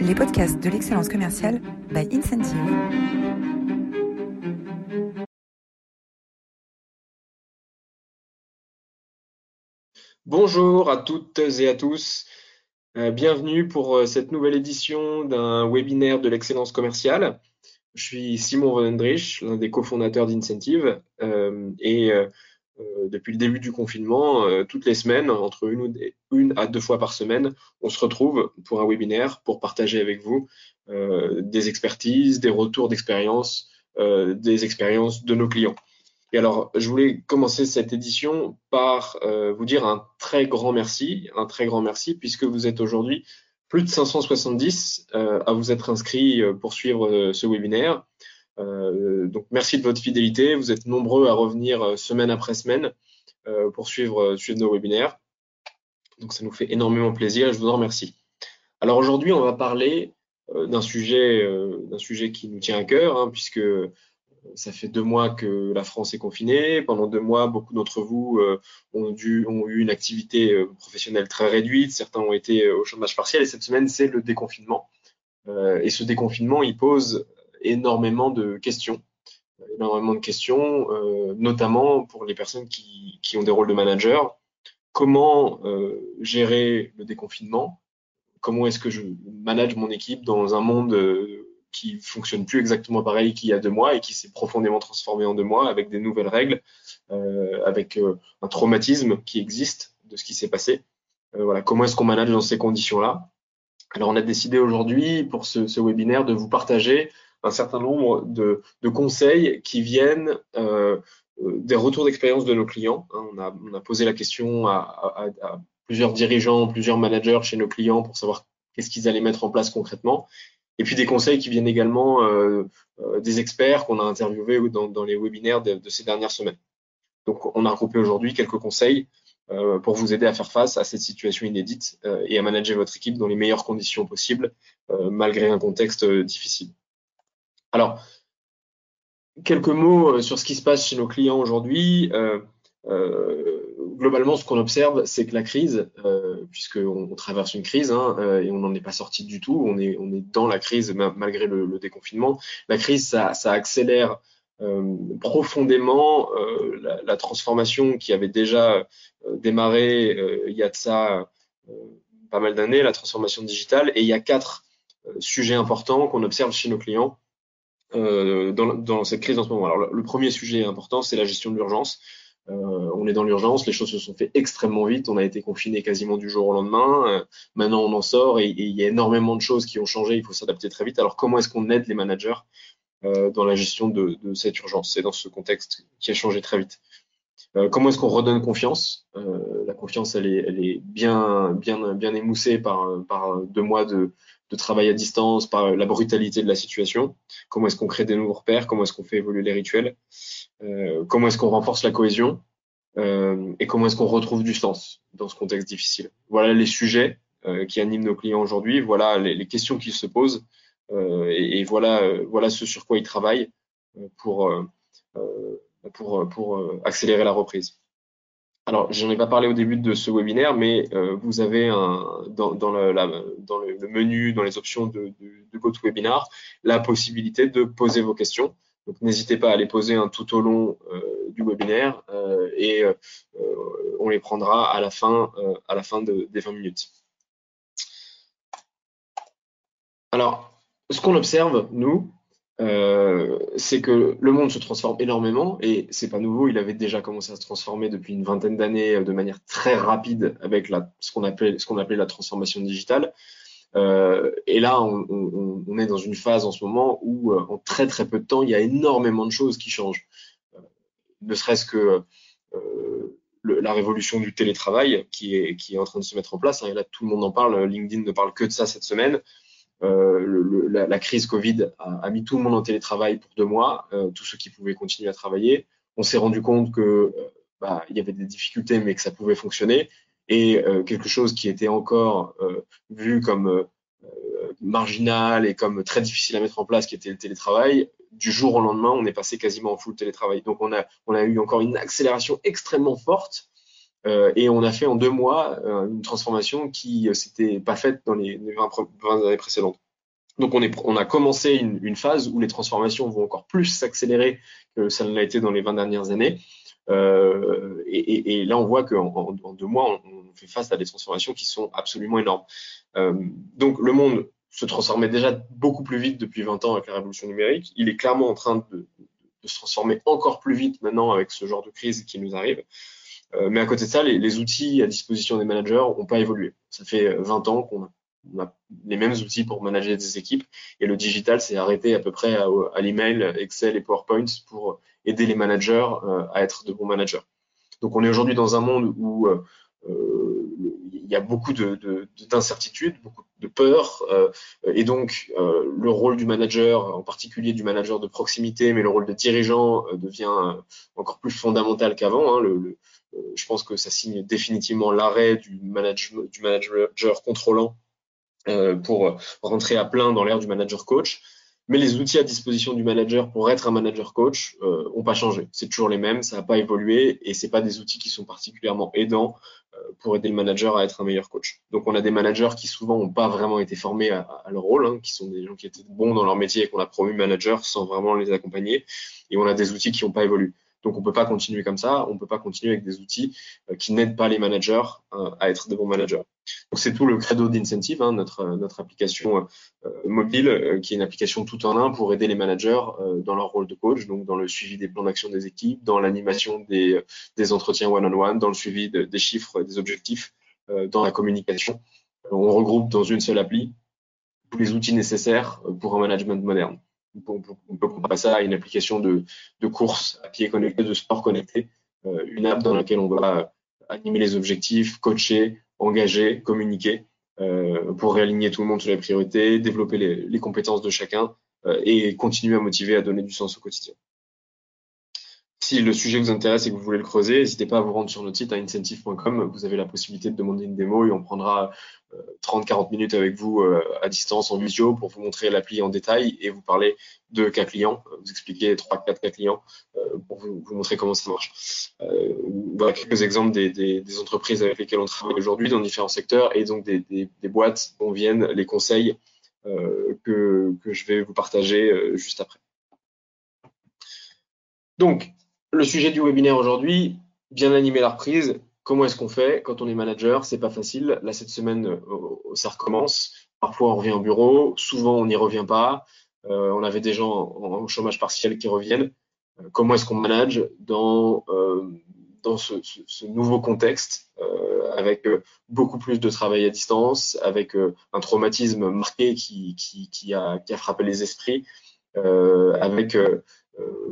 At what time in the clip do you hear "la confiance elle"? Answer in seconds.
189.66-190.26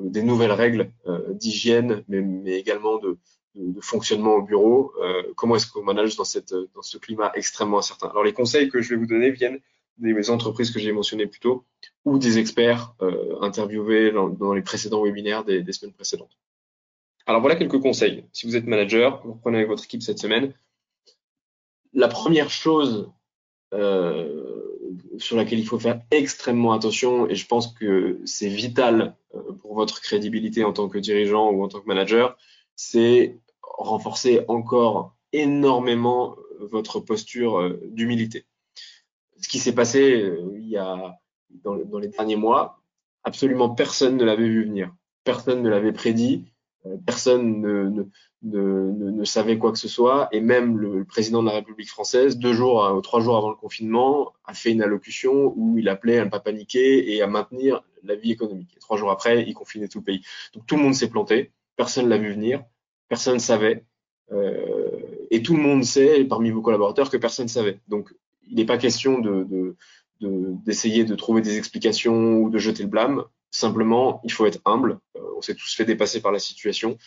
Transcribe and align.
des 0.05 0.23
nouvelles 0.23 0.53
règles 0.53 0.91
euh, 1.07 1.33
d'hygiène, 1.33 2.05
mais, 2.09 2.59
également 2.59 2.99
de, 2.99 3.19
fonctionnement 3.81 4.35
au 4.35 4.43
bureau. 4.43 4.93
Euh, 5.03 5.23
comment 5.37 5.57
est-ce 5.57 5.71
qu'on 5.71 5.83
manage 5.83 6.17
dans, 6.17 6.25
ce 6.25 6.99
climat 6.99 7.33
extrêmement 7.35 7.79
incertain? 7.79 8.09
Alors 8.09 8.23
les 8.23 8.33
conseils 8.33 8.69
que 8.69 8.81
je 8.81 8.91
vais 8.91 8.97
vous 8.97 9.07
donner 9.07 9.31
viennent 9.31 9.59
des 9.99 10.31
entreprises 10.31 10.71
que 10.71 10.79
j'ai 10.79 10.93
mentionnées 10.93 11.27
plus 11.27 11.41
tôt 11.41 11.65
ou 12.05 12.19
des 12.19 12.39
experts 12.39 12.95
euh, 13.03 13.37
interviewés 13.41 14.13
dans, 14.13 14.53
les 14.53 14.63
précédents 14.63 15.03
webinaires 15.03 15.45
des, 15.45 15.73
semaines 15.73 15.95
précédentes. 15.95 16.39
Alors 17.27 17.41
voilà 17.41 17.57
quelques 17.57 17.81
conseils. 17.81 18.25
Si 18.33 18.47
vous 18.47 18.57
êtes 18.57 18.67
manager, 18.67 19.21
vous 19.25 19.35
reprenez 19.35 19.59
avec 19.59 19.69
votre 19.69 19.85
équipe 19.85 20.03
cette 20.03 20.19
semaine. 20.19 20.55
La 21.93 22.09
première 22.09 22.51
chose 22.51 23.11
euh, 23.75 24.68
sur 25.19 25.37
laquelle 25.37 25.59
il 25.59 25.67
faut 25.67 25.79
faire 25.79 26.03
extrêmement 26.11 26.73
attention 26.73 27.29
et 27.29 27.35
je 27.35 27.47
pense 27.47 27.69
que 27.69 28.21
c'est 28.25 28.49
vital 28.49 29.17
euh, 29.35 29.53
pour 29.61 29.75
votre 29.75 30.01
crédibilité 30.01 30.65
en 30.65 30.73
tant 30.73 30.89
que 30.89 30.99
dirigeant 30.99 31.51
ou 31.51 31.63
en 31.63 31.69
tant 31.69 31.81
que 31.81 31.87
manager, 31.87 32.37
c'est 32.77 33.39
renforcer 33.63 34.45
encore 34.49 35.17
énormément 35.33 36.37
votre 36.61 37.01
posture 37.01 37.61
euh, 37.61 37.81
d'humilité. 37.91 38.47
Ce 39.41 39.49
qui 39.49 39.59
s'est 39.59 39.75
passé 39.75 40.23
euh, 40.23 40.57
il 40.59 40.69
y 40.69 40.77
a 40.77 41.19
dans, 41.65 41.77
dans, 41.77 41.99
les 41.99 42.09
derniers 42.09 42.37
mois, 42.37 42.83
absolument 43.25 43.71
personne 43.71 44.17
ne 44.17 44.25
l'avait 44.25 44.49
vu 44.49 44.65
venir, 44.65 44.95
personne 45.25 45.63
ne 45.63 45.69
l'avait 45.69 45.93
prédit, 45.93 46.47
personne 47.07 47.61
ne, 47.61 47.91
ne, 47.91 48.05
ne, 48.43 49.11
ne, 49.11 49.25
savait 49.25 49.59
quoi 49.59 49.73
que 49.73 49.79
ce 49.79 49.89
soit. 49.89 50.29
Et 50.33 50.41
même 50.41 50.79
le, 50.79 51.05
président 51.05 51.43
de 51.43 51.49
la 51.49 51.55
République 51.55 51.89
française, 51.89 52.39
deux 52.39 52.53
jours 52.53 52.93
ou 52.97 53.01
trois 53.01 53.21
jours 53.21 53.37
avant 53.37 53.51
le 53.51 53.57
confinement, 53.57 54.33
a 54.45 54.55
fait 54.55 54.71
une 54.71 54.83
allocution 54.83 55.53
où 55.57 55.79
il 55.79 55.89
appelait 55.89 56.19
à 56.19 56.25
ne 56.25 56.31
pas 56.31 56.41
paniquer 56.41 57.15
et 57.15 57.23
à 57.23 57.27
maintenir 57.27 57.83
la 58.05 58.15
vie 58.15 58.33
économique. 58.33 58.75
Et 58.77 58.81
trois 58.81 58.97
jours 58.97 59.11
après, 59.11 59.45
il 59.47 59.55
confinait 59.55 59.89
tout 59.89 59.99
le 59.99 60.05
pays. 60.05 60.23
Donc 60.55 60.67
tout 60.67 60.77
le 60.77 60.83
monde 60.83 60.95
s'est 60.95 61.11
planté, 61.11 61.53
personne 61.77 62.09
l'a 62.09 62.19
vu 62.19 62.33
venir, 62.33 62.65
personne 63.09 63.35
ne 63.35 63.41
savait. 63.41 63.85
Euh, 64.33 64.91
et 65.31 65.43
tout 65.43 65.57
le 65.57 65.63
monde 65.63 65.85
sait, 65.85 66.25
parmi 66.25 66.51
vos 66.51 66.63
collaborateurs, 66.63 67.11
que 67.11 67.17
personne 67.17 67.47
ne 67.47 67.51
savait. 67.51 67.81
Donc 67.89 68.15
il 68.47 68.57
n'est 68.57 68.67
pas 68.67 68.79
question 68.79 69.19
de, 69.19 69.45
de 69.45 69.77
d'essayer 70.21 71.05
de, 71.05 71.11
de, 71.11 71.15
trouver 71.15 71.43
des 71.43 71.59
explications 71.59 72.39
ou 72.39 72.51
de 72.51 72.59
jeter 72.59 72.83
le 72.83 72.89
blâme. 72.89 73.25
Simplement, 73.51 74.21
il 74.25 74.33
faut 74.33 74.47
être 74.47 74.61
humble. 74.65 74.99
Euh, 75.17 75.21
on 75.37 75.43
s'est 75.43 75.55
tous 75.55 75.75
fait 75.75 75.85
dépasser 75.85 76.21
par 76.21 76.33
la 76.33 76.39
situation. 76.39 76.99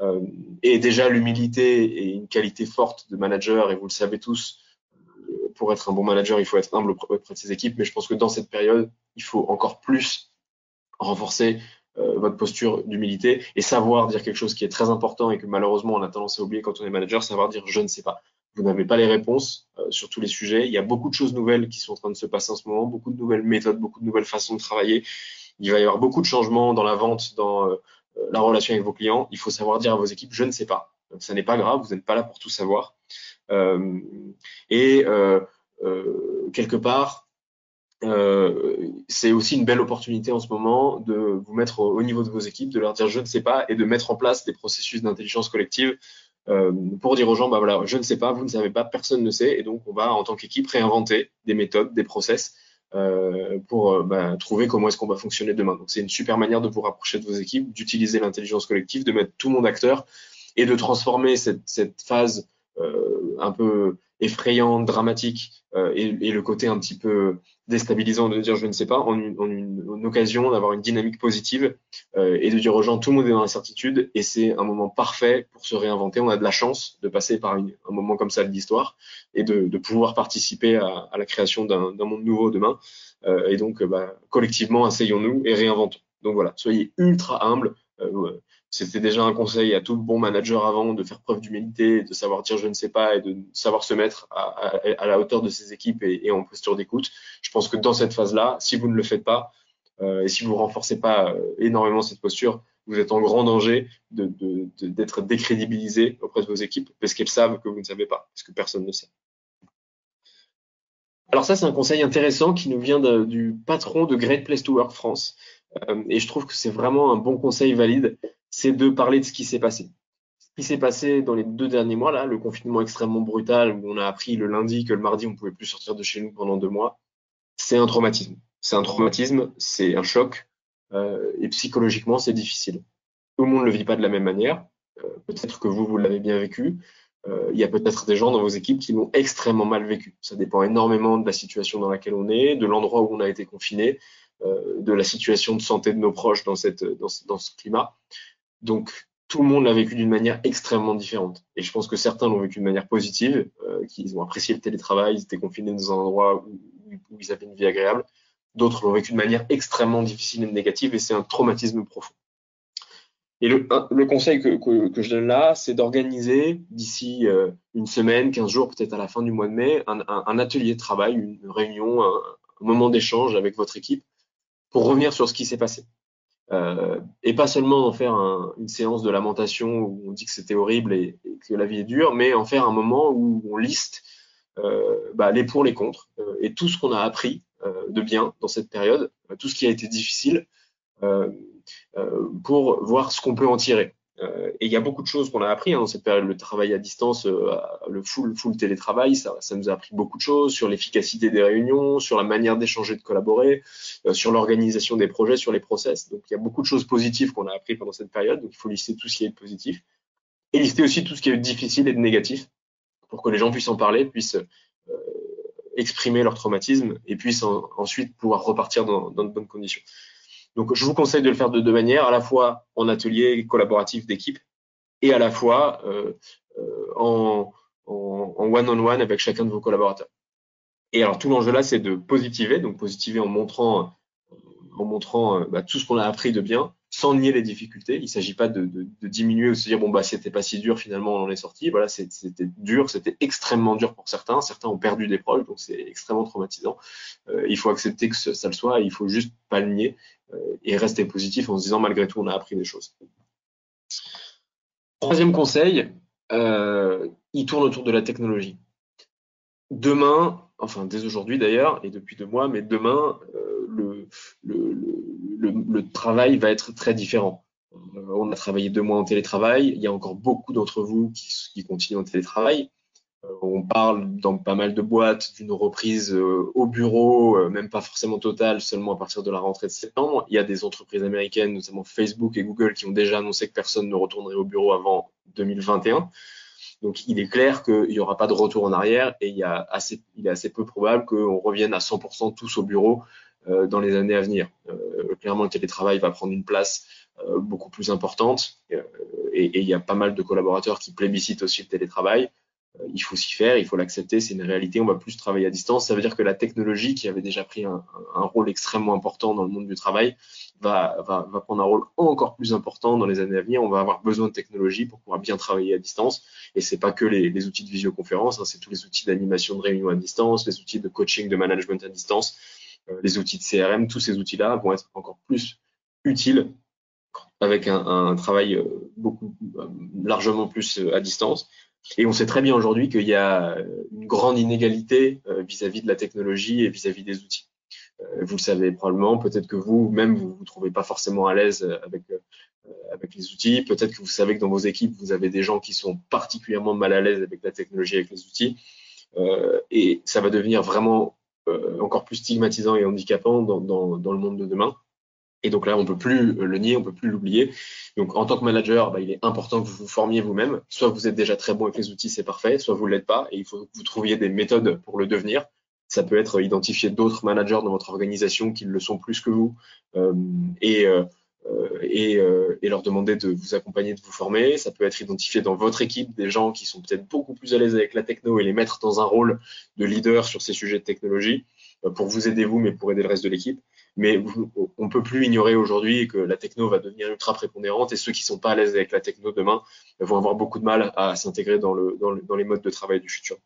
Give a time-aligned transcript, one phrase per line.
[0.00, 0.20] Euh,
[0.62, 4.60] et déjà, l'humilité est une qualité forte de manager, et vous le savez tous,
[4.94, 7.74] euh, pour être un bon manager, il faut être humble auprès de ses équipes.
[7.78, 10.32] Mais je pense que dans cette période, il faut encore plus
[10.98, 11.60] renforcer
[11.96, 15.94] votre posture d'humilité et savoir dire quelque chose qui est très important et que malheureusement
[15.94, 18.20] on a tendance à oublier quand on est manager, savoir dire je ne sais pas.
[18.54, 20.68] Vous n'avez pas les réponses sur tous les sujets.
[20.68, 22.56] Il y a beaucoup de choses nouvelles qui sont en train de se passer en
[22.56, 25.04] ce moment, beaucoup de nouvelles méthodes, beaucoup de nouvelles façons de travailler.
[25.60, 27.76] Il va y avoir beaucoup de changements dans la vente, dans euh,
[28.32, 30.66] la relation avec vos clients, il faut savoir dire à vos équipes, je ne sais
[30.66, 30.92] pas.
[31.10, 32.94] Donc, ça n'est pas grave, vous n'êtes pas là pour tout savoir.
[33.50, 34.00] Euh,
[34.70, 35.40] et euh,
[35.82, 37.28] euh, quelque part,
[38.04, 42.30] euh, c'est aussi une belle opportunité en ce moment de vous mettre au, niveau de
[42.30, 44.52] vos équipes, de leur dire je ne sais pas et de mettre en place des
[44.52, 45.98] processus d'intelligence collective
[46.48, 49.24] euh, pour dire aux gens bah je ne sais pas, vous ne savez pas, personne
[49.24, 52.54] ne sait et donc on va en tant qu'équipe réinventer des méthodes, des process
[52.94, 55.76] euh, pour euh, bah, trouver comment est-ce qu'on va fonctionner demain.
[55.76, 59.12] Donc c'est une super manière de vous rapprocher de vos équipes, d'utiliser l'intelligence collective, de
[59.12, 60.06] mettre tout le monde acteur
[60.56, 66.66] et de transformer cette, phase euh, un peu effrayante, dramatique euh, et, et, le côté
[66.66, 67.36] un petit peu
[67.68, 71.18] déstabilisant de dire je ne sais pas, en une, en une, occasion d'avoir une dynamique
[71.18, 71.76] positive
[72.16, 74.64] euh, et de dire aux gens tout le monde est dans l'incertitude et c'est un
[74.64, 76.20] moment parfait pour se réinventer.
[76.20, 78.96] On a de la chance de passer par une, un moment comme ça de l'histoire
[79.34, 82.78] et de, de, pouvoir participer à, à la création d'un monde nouveau demain.
[83.26, 85.98] Euh, et donc, bah, collectivement, asseyons-nous et réinventons.
[86.22, 87.74] Donc voilà, soyez ultra humbles.
[88.00, 92.12] Euh, c'était déjà un conseil à tout bon manager avant de faire preuve d'humilité, de
[92.12, 95.48] savoir dire je ne sais pas et de savoir se mettre à, la hauteur de
[95.48, 97.10] ses équipes et, en posture d'écoute.
[97.40, 99.52] Je pense que dans cette phase-là, si vous ne le faites pas
[100.02, 103.88] euh, et si vous renforcez pas euh, énormément cette posture, vous êtes en grand danger
[104.10, 108.42] d'être décrédibilisé auprès de vos équipes parce qu'elles savent que vous ne savez pas, parce
[108.42, 109.08] que personne ne sait.
[111.30, 114.72] Alors ça, c'est un conseil intéressant qui nous vient du patron de Great Place to
[114.74, 115.36] Work France.
[115.88, 118.18] Euh, et je trouve que c'est vraiment un bon conseil valide
[118.50, 119.90] c'est de parler de ce qui s'est passé.
[120.38, 123.92] Ce qui s'est passé dans les deux derniers mois, là, le confinement extrêmement brutal, où
[123.92, 126.32] on a appris le lundi que le mardi, on pouvait plus sortir de chez nous
[126.32, 126.98] pendant deux mois,
[127.56, 128.36] c'est un traumatisme.
[128.60, 130.48] C'est un traumatisme, c'est un choc,
[130.92, 132.82] euh, et psychologiquement, c'est difficile.
[133.36, 134.64] Tout le monde ne le vit pas de la même manière.
[135.04, 136.78] Euh, peut-être que vous, vous l'avez bien vécu.
[137.26, 140.16] Euh, il y a peut-être des gens dans vos équipes qui l'ont extrêmement mal vécu.
[140.20, 143.28] Ça dépend énormément de la situation dans laquelle on est, de l'endroit où on a
[143.28, 143.98] été confiné,
[144.40, 147.96] de la situation de santé de nos proches dans ce climat.
[148.62, 151.44] Donc, tout le monde l'a vécu d'une manière extrêmement différente.
[151.56, 154.60] Et je pense que certains l'ont vécu de manière positive, euh, qu'ils ont apprécié le
[154.60, 156.58] télétravail, ils étaient confinés dans un endroit où,
[157.20, 158.04] ils avaient une vie agréable.
[158.54, 162.14] D'autres l'ont vécu de manière extrêmement difficile et négative, et c'est un traumatisme profond.
[163.40, 168.68] Et le, conseil que, je donne là, c'est d'organiser d'ici euh, une semaine, 15 jours,
[168.68, 172.20] peut-être à la fin du mois de mai, un, atelier de travail, une réunion, un,
[172.60, 174.04] un moment d'échange avec votre équipe
[174.70, 175.84] pour revenir sur ce qui s'est passé.
[176.50, 180.32] Euh, et pas seulement en faire un, une séance de lamentation où on dit que
[180.32, 183.56] c'était horrible et, que la vie est dure, mais en faire un moment où on
[183.58, 184.02] liste
[184.58, 188.00] euh, bah, les pour, les contre euh, et tout ce qu'on a appris euh, de
[188.00, 190.46] bien dans cette période, euh, tout ce qui a été difficile,
[191.02, 191.30] euh,
[192.44, 193.94] pour voir ce qu'on peut en tirer.
[194.20, 196.24] Euh, et il y a beaucoup de choses qu'on a appris hein, dans cette période.
[196.24, 197.56] Le travail à distance, euh,
[197.88, 201.42] le full, full télétravail, ça, ça, nous a appris beaucoup de choses sur l'efficacité des
[201.42, 203.62] réunions, sur la manière d'échanger, de collaborer,
[204.06, 206.08] euh, sur l'organisation des projets, sur les process.
[206.08, 208.40] Donc il y a beaucoup de choses positives qu'on a appris pendant cette période.
[208.42, 209.82] Donc il faut lister tout ce qui est positif
[210.52, 212.48] et lister aussi tout ce qui est difficile et de négatif
[213.08, 214.36] pour que les gens puissent en parler, puissent
[215.76, 219.82] exprimer leur traumatisme et puissent en, ensuite pouvoir repartir dans, dans de bonnes conditions.
[220.58, 223.46] Donc, je vous conseille de le faire de deux manières, à la fois en atelier
[223.46, 224.40] collaboratif d'équipe
[225.02, 226.14] et à la fois euh,
[226.58, 227.52] euh en,
[227.86, 230.08] one-on-one avec chacun de vos collaborateurs.
[230.92, 233.92] Et alors, tout l'enjeu là, c'est de positiver, donc positiver en montrant,
[234.76, 237.94] en montrant euh, bah, tout ce qu'on a appris de bien, sans nier les difficultés.
[237.94, 238.68] Il ne s'agit pas de,
[239.00, 241.36] diminuer ou de se dire bon bah c'était pas si dur finalement on en est
[241.36, 241.70] sorti.
[241.70, 244.40] Voilà, c'était dur, c'était extrêmement dur pour certains.
[244.40, 246.76] Certains ont perdu des proches, donc c'est extrêmement traumatisant.
[247.48, 249.96] Il faut accepter que ça le soit, il faut juste pas le nier
[250.62, 252.94] et rester positif en se disant malgré tout on a appris des choses.
[255.00, 255.92] Troisième conseil,
[256.32, 258.58] euh, il tourne autour de la technologie.
[259.70, 264.08] Demain, enfin dès aujourd'hui d'ailleurs et depuis deux mois, mais demain euh,
[264.42, 267.44] le, travail va être très différent.
[267.74, 269.68] Euh, on a travaillé deux mois en télétravail.
[269.68, 272.70] Il y a encore beaucoup d'entre vous qui, continuent en télétravail.
[273.24, 278.18] Euh, on parle dans pas mal de boîtes d'une reprise au bureau, même pas forcément
[278.18, 280.26] totale, seulement à partir de la rentrée de septembre.
[280.28, 283.52] Il y a des entreprises américaines, notamment Facebook et Google, qui ont déjà annoncé que
[283.54, 286.10] personne ne retournerait au bureau avant 2021.
[286.82, 289.42] Donc il est clair qu'il n'y aura pas de retour en arrière et il, y
[289.42, 293.02] a assez, il est assez peu probable qu'on revienne à 100% tous au bureau
[293.48, 294.48] euh, dans les années à venir.
[294.68, 296.86] Euh, clairement, le télétravail va prendre une place
[297.26, 301.62] euh, beaucoup plus importante et, il y a pas mal de collaborateurs qui plébiscitent aussi
[301.62, 302.30] le télétravail.
[302.80, 305.46] Euh, il faut s'y faire, il faut l'accepter, c'est une réalité, on va plus travailler
[305.46, 305.86] à distance.
[305.86, 307.82] Ça veut dire que la technologie, qui avait déjà pris un,
[308.14, 310.16] rôle extrêmement important dans le monde du travail,
[310.60, 310.96] va,
[311.46, 313.62] prendre un rôle encore plus important dans les années à venir.
[313.62, 316.22] On va avoir besoin de technologie pour pouvoir bien travailler à distance.
[316.54, 319.56] Et c'est pas que les, les, outils de visioconférence, hein, c'est tous les outils d'animation
[319.56, 322.36] de réunion à distance, les outils de coaching, de management à distance,
[322.90, 325.58] euh, les outils de CRM, tous ces outils-là vont être encore plus
[326.04, 326.52] utiles
[327.40, 328.64] avec un, un travail euh,
[328.96, 329.34] beaucoup
[330.04, 331.48] largement plus à distance
[331.96, 333.56] et on sait très bien aujourd'hui qu'il y a
[333.92, 337.48] une grande inégalité euh, vis-à-vis -vis de la technologie et vis-à-vis -vis des outils.
[338.22, 342.02] vous le savez probablement, peut-être que vous-même, vous vous trouvez pas forcément à l'aise avec,
[343.16, 343.62] les outils.
[343.62, 346.74] Peut-être que vous savez que dans vos équipes, vous avez des gens qui sont particulièrement
[346.74, 348.56] mal à l'aise avec la technologie, avec les outils.
[349.70, 351.16] et ça va devenir vraiment
[351.80, 354.76] encore plus stigmatisant et handicapant dans le monde de demain.
[355.42, 357.52] Et donc là, on peut plus le nier, on peut plus l'oublier.
[357.96, 360.60] Donc en tant que manager, bah, il est important que vous vous formiez vous-même.
[360.68, 362.58] Soit vous êtes déjà très bon avec les outils, c'est parfait.
[362.58, 365.46] Soit vous l'êtes pas, et il faut que vous trouviez des méthodes pour le devenir.
[365.86, 369.56] Ça peut être identifier d'autres managers dans votre organisation qui le sont plus que vous,
[369.96, 370.12] euh,
[370.60, 371.04] et, euh,
[371.50, 374.58] euh, et, leur demander de vous accompagner, de vous former.
[374.58, 377.58] Ça peut être identifier dans votre équipe des gens qui sont peut-être beaucoup plus à
[377.58, 379.40] l'aise avec la techno et les mettre dans un rôle
[379.76, 381.46] de leader sur ces sujets de technologie
[381.84, 383.60] euh, pour vous aider vous, mais pour aider le reste de l'équipe.
[383.98, 384.22] Mais
[384.76, 388.22] on peut plus ignorer aujourd'hui que la techno va devenir ultra prépondérante et ceux qui
[388.22, 389.60] sont pas à l'aise avec la techno demain
[389.98, 393.00] vont avoir beaucoup de mal à s'intégrer dans, dans, le, dans les modes de travail
[393.00, 393.38] du futur.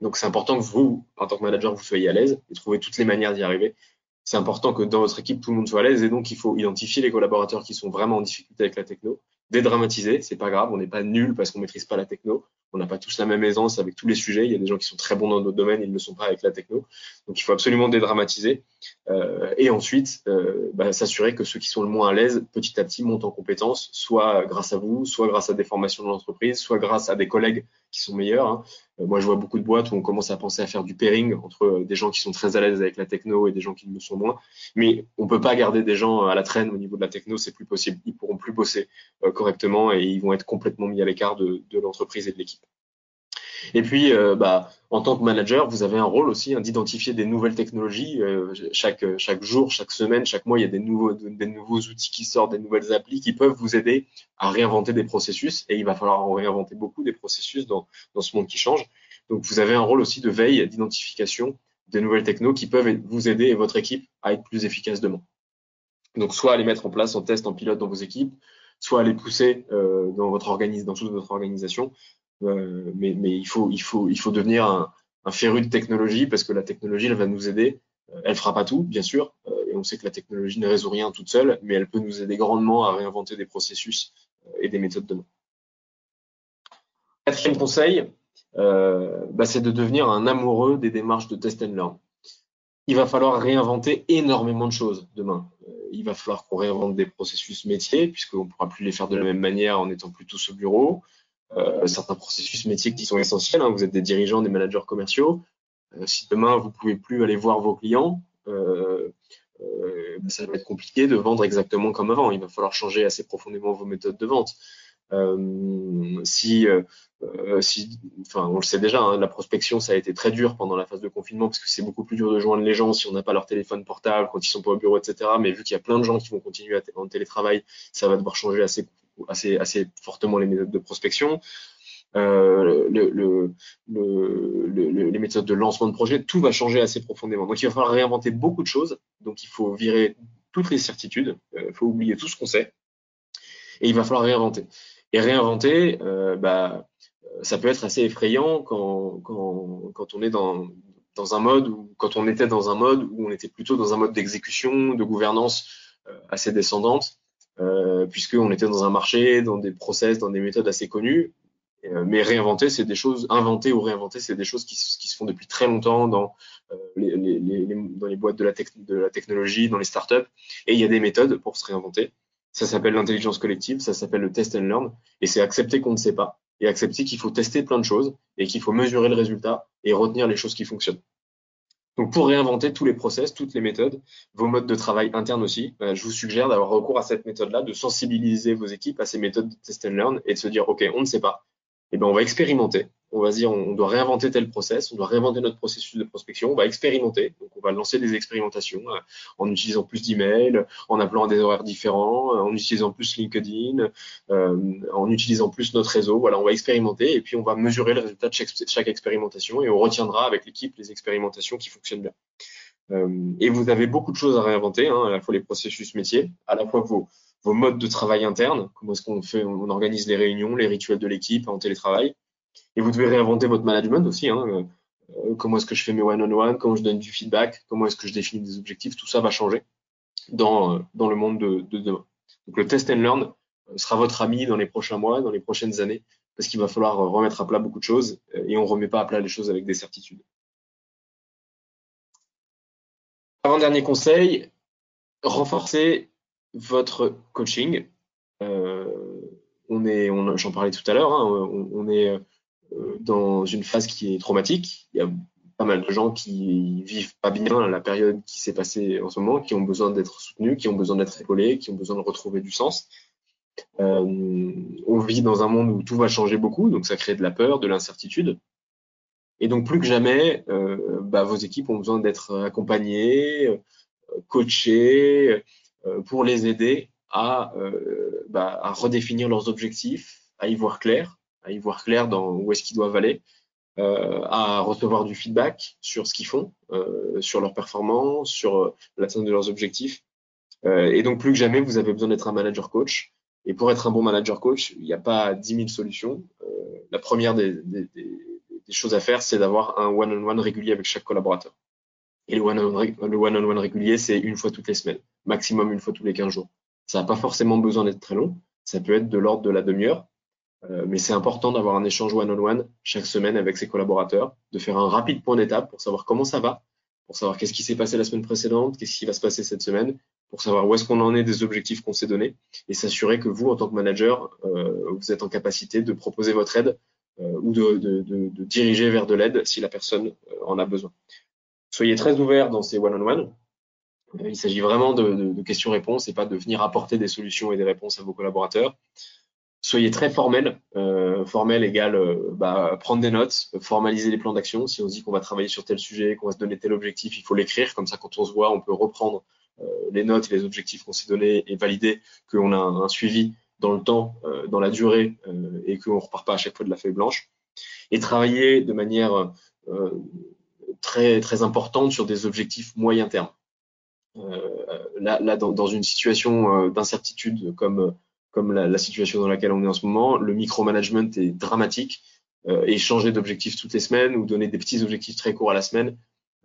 [0.00, 2.78] Donc c'est important que vous, en tant que manager, vous soyez à l'aise et trouver
[2.78, 3.74] toutes les manières d'y arriver.
[4.22, 6.36] C'est important que dans votre équipe, tout le monde soit à l'aise et donc il
[6.36, 10.50] faut identifier les collaborateurs qui sont vraiment en difficulté avec la techno, dédramatiser, c'est pas
[10.50, 13.18] grave, on n'est pas nul parce qu'on maîtrise pas la techno, on n'a pas tous
[13.18, 14.46] la même aisance avec tous les sujets.
[14.46, 15.98] Il y a des gens qui sont très bons dans d'autres domaines, ils ne le
[15.98, 16.86] sont pas avec la techno.
[17.26, 18.62] Donc il faut absolument dédramatiser.
[19.08, 22.78] Euh, et ensuite, euh, bah, s'assurer que ceux qui sont le moins à l'aise, petit
[22.78, 26.08] à petit, montent en compétences, soit grâce à vous, soit grâce à des formations de
[26.08, 28.46] l'entreprise, soit grâce à des collègues qui sont meilleurs.
[28.46, 28.64] Hein.
[29.00, 30.94] Euh, moi, je vois beaucoup de boîtes où on commence à penser à faire du
[30.94, 33.74] pairing entre des gens qui sont très à l'aise avec la techno et des gens
[33.74, 34.38] qui ne le sont moins.
[34.76, 37.36] Mais on peut pas garder des gens à la traîne au niveau de la techno,
[37.36, 38.00] c'est plus possible.
[38.04, 38.88] Ils pourront plus bosser
[39.34, 42.62] correctement et ils vont être complètement mis à l'écart de l'entreprise et de l'équipe.
[43.74, 47.12] Et puis, euh, bah, en tant que manager, vous avez un rôle aussi hein, d'identifier
[47.12, 48.20] des nouvelles technologies.
[48.22, 51.78] Euh, chaque, chaque jour, chaque semaine, chaque mois, il y a des nouveaux, des nouveaux
[51.78, 54.06] outils qui sortent, des nouvelles applis qui peuvent vous aider
[54.38, 55.64] à réinventer des processus.
[55.68, 58.84] Et il va falloir en réinventer beaucoup des processus dans, dans ce monde qui change.
[59.28, 63.28] Donc, vous avez un rôle aussi de veille, d'identification des nouvelles technos qui peuvent vous
[63.28, 65.20] aider et votre équipe à être plus efficace demain.
[66.16, 68.34] Donc, soit à les mettre en place en test, en pilote dans vos équipes,
[68.80, 71.92] soit à les pousser euh, dans votre organisme, dans toute votre organisation,
[72.42, 73.70] euh, mais, il faut,
[74.30, 77.80] devenir un, féru de technologie parce que la technologie, elle va nous aider.
[78.14, 80.66] Euh, elle fera pas tout, bien sûr, euh, et on sait que la technologie ne
[80.66, 84.12] résout rien toute seule, mais elle peut nous aider grandement à réinventer des processus
[84.60, 85.24] et des méthodes de demain.
[87.24, 88.10] Quatrième conseil,
[88.56, 91.98] euh, bah, c'est de devenir un amoureux des démarches de test and learn.
[92.86, 95.48] Il va falloir réinventer énormément de choses demain.
[95.92, 99.16] il va falloir qu'on réinvente des processus métiers, puisqu'on ne pourra plus les faire de
[99.16, 101.02] la même manière en étant plus tous au bureau.
[101.56, 103.62] Euh, certains processus métiers qui sont essentiels.
[103.62, 103.70] Hein.
[103.70, 105.42] Vous êtes des dirigeants, des managers commerciaux.
[105.96, 109.12] Euh, si demain vous pouvez plus aller voir vos clients, euh,
[110.28, 112.30] ça va être compliqué de vendre exactement comme avant.
[112.30, 114.54] Il va falloir changer assez profondément vos méthodes de vente.
[116.24, 116.66] si,
[117.60, 120.76] si, enfin, on le sait déjà, hein, la prospection, ça a été très dur pendant
[120.76, 123.08] la phase de confinement parce que c'est beaucoup plus dur de joindre les gens si
[123.08, 125.30] on n'a pas leur téléphone portable, quand ils sont pas au bureau, etc.
[125.40, 128.08] Mais vu qu'il y a plein de gens qui vont continuer à en télétravail, ça
[128.08, 128.86] va devoir changer assez
[129.28, 131.40] assez, fortement les méthodes de prospection.
[132.16, 133.54] Euh, le, le,
[133.88, 137.46] le, les méthodes de lancement de projet, tout va changer assez profondément.
[137.46, 138.98] Donc il va falloir réinventer beaucoup de choses.
[139.20, 140.16] Donc il faut virer
[140.52, 142.72] toutes les certitudes, il euh, faut oublier tout ce qu'on sait,
[143.80, 144.66] et il va falloir réinventer.
[145.12, 146.88] Et réinventer, euh, bah,
[147.42, 150.68] ça peut être assez effrayant quand, on est dans,
[151.32, 154.12] un mode quand on était dans un mode où on était plutôt dans un mode
[154.12, 155.68] d'exécution, de gouvernance
[156.28, 157.19] assez descendante
[157.60, 161.32] euh, puisqu'on était dans un marché, dans des process, dans des méthodes assez connues.
[161.86, 165.24] Euh, mais réinventer, c'est des choses, inventer ou réinventer, c'est des choses qui, se font
[165.24, 166.34] depuis très longtemps dans,
[166.72, 170.26] euh, les, dans les boîtes de la, de la technologie, dans les startups.
[170.66, 172.12] Et il y a des méthodes pour se réinventer.
[172.52, 174.92] Ça s'appelle l'intelligence collective, ça s'appelle le test and learn.
[175.20, 178.14] Et c'est accepter qu'on ne sait pas et accepter qu'il faut tester plein de choses
[178.36, 181.00] et qu'il faut mesurer le résultat et retenir les choses qui fonctionnent.
[181.96, 184.00] Donc pour réinventer tous les process, toutes les méthodes,
[184.34, 187.62] vos modes de travail internes aussi, euh, je vous suggère d'avoir recours à cette méthode-là,
[187.62, 190.68] de sensibiliser vos équipes à ces méthodes de test and learn et de se dire,
[190.68, 191.44] OK, on ne sait pas,
[191.92, 192.86] eh ben, on va expérimenter.
[193.12, 196.52] On va dire, on doit réinventer tel process, on doit réinventer notre processus de prospection,
[196.52, 197.34] on va expérimenter.
[197.40, 198.98] Donc, on va lancer des expérimentations euh,
[199.38, 203.90] en utilisant plus d'emails, en appelant à des horaires différents, euh, en utilisant plus LinkedIn,
[204.30, 204.56] euh,
[204.92, 206.20] en utilisant plus notre réseau.
[206.20, 209.68] Voilà, on va expérimenter et puis on va mesurer le résultat de chaque, expérimentation et
[209.68, 212.12] on retiendra avec l'équipe les expérimentations qui fonctionnent bien.
[213.38, 216.32] Et vous avez beaucoup de choses à réinventer, hein, à la fois les processus métiers,
[216.48, 217.06] à la fois vos,
[217.42, 220.98] vos modes de travail internes, comment est-ce qu'on fait, on organise les réunions, les rituels
[220.98, 222.14] de l'équipe en télétravail.
[222.76, 224.28] Et vous devez réinventer votre management aussi.
[224.28, 224.62] Hein, euh,
[225.16, 227.96] euh, comment est-ce que je fais mes one-on-one, comment je donne du feedback, comment est-ce
[227.96, 229.62] que je définis des objectifs, tout ça va changer
[230.28, 232.04] dans, euh, dans le monde de, de demain.
[232.46, 233.32] Donc le test and learn
[233.76, 236.02] sera votre ami dans les prochains mois, dans les prochaines années,
[236.36, 239.04] parce qu'il va falloir remettre à plat beaucoup de choses et on remet pas à
[239.04, 240.22] plat les choses avec des certitudes.
[243.42, 244.50] Avant-dernier conseil,
[245.22, 246.10] renforcer
[246.54, 247.86] votre coaching.
[248.40, 252.18] On est, j'en parlais tout à l'heure, hein, on, est
[253.00, 254.88] dans une phase qui est traumatique.
[254.94, 255.10] Il y a
[255.56, 259.20] pas mal de gens qui vivent pas bien la période qui s'est passée en ce
[259.20, 262.00] moment, qui ont besoin d'être soutenus, qui ont besoin d'être épaulés, qui ont besoin de
[262.00, 262.88] retrouver du sens.
[263.78, 264.54] Euh,
[264.86, 267.30] on vit dans un monde où tout va changer beaucoup, donc ça crée de la
[267.30, 268.38] peur, de l'incertitude.
[269.38, 273.58] Et donc plus que jamais, euh, bah, vos équipes ont besoin d'être accompagnées, euh,
[274.28, 275.44] coachées,
[276.06, 281.84] pour les aider bah, à redéfinir leurs objectifs, à y voir clair, à y voir
[281.84, 283.22] clair dans où est-ce qu'ils doivent aller,
[283.78, 289.24] euh, à recevoir du feedback sur ce qu'ils font, euh, sur leur performance, sur l'atteinte
[289.24, 290.02] de leurs objectifs.
[290.66, 293.14] Euh, et donc plus que jamais, vous avez besoin d'être un manager coach.
[293.46, 296.22] Et pour être un bon manager coach, il n'y a pas 10 000 solutions.
[296.90, 301.04] la première des, des, des, choses à faire, c'est d'avoir un one-on-one régulier avec chaque
[301.04, 301.54] collaborateur.
[302.28, 306.12] Et le one-on-one régulier, c'est une fois toutes les semaines, maximum une fois tous les
[306.12, 306.48] 15 jours.
[306.86, 308.36] Ça n'a pas forcément besoin d'être très long.
[308.64, 310.06] Ça peut être de l'ordre de la demi-heure.
[310.68, 314.76] Euh, mais c'est important d'avoir un échange one-on-one chaque semaine avec ses collaborateurs, de faire
[314.76, 316.62] un rapide point d'étape pour savoir comment ça va,
[317.06, 319.62] pour savoir qu'est-ce qui s'est passé la semaine précédente, qu'est-ce qui va se passer cette
[319.62, 322.36] semaine, pour savoir où est-ce qu'on en est des objectifs qu'on s'est donnés,
[322.68, 326.32] et s'assurer que vous, en tant que manager, euh, vous êtes en capacité de proposer
[326.32, 326.78] votre aide
[327.20, 330.58] euh, ou de, de, de, de, diriger vers de l'aide si la personne euh, en
[330.58, 330.92] a besoin.
[331.70, 333.30] Soyez très ouvert dans ces one-on-one.
[334.14, 337.64] Euh, il s'agit vraiment de, questions-réponses et pas de venir apporter des solutions et des
[337.64, 338.76] réponses à vos collaborateurs
[339.70, 340.60] soyez très formel.
[340.76, 344.66] Euh, formel égale euh, bah, prendre des notes, formaliser les plans d'action.
[344.66, 346.72] Si on se dit qu'on va travailler sur tel sujet, qu'on va se donner tel
[346.72, 347.74] objectif, il faut l'écrire.
[347.74, 349.22] Comme ça, quand on se voit, on peut reprendre
[349.60, 353.72] euh, les notes, les objectifs qu'on s'est donnés et valider qu'on a un, suivi dans
[353.72, 356.70] le temps, euh, dans la durée euh, et qu'on repart pas à chaque fois de
[356.70, 357.30] la feuille blanche.
[357.90, 359.32] Et travailler de manière
[360.80, 363.28] très très importante sur des objectifs moyen terme.
[364.14, 367.94] là, là dans, dans, une situation d'incertitude comme
[368.30, 372.02] comme la, situation dans laquelle on est en ce moment, le micromanagement est dramatique
[372.48, 375.54] euh, et changer d'objectif toutes les semaines ou donner des petits objectifs très courts à
[375.54, 375.96] la semaine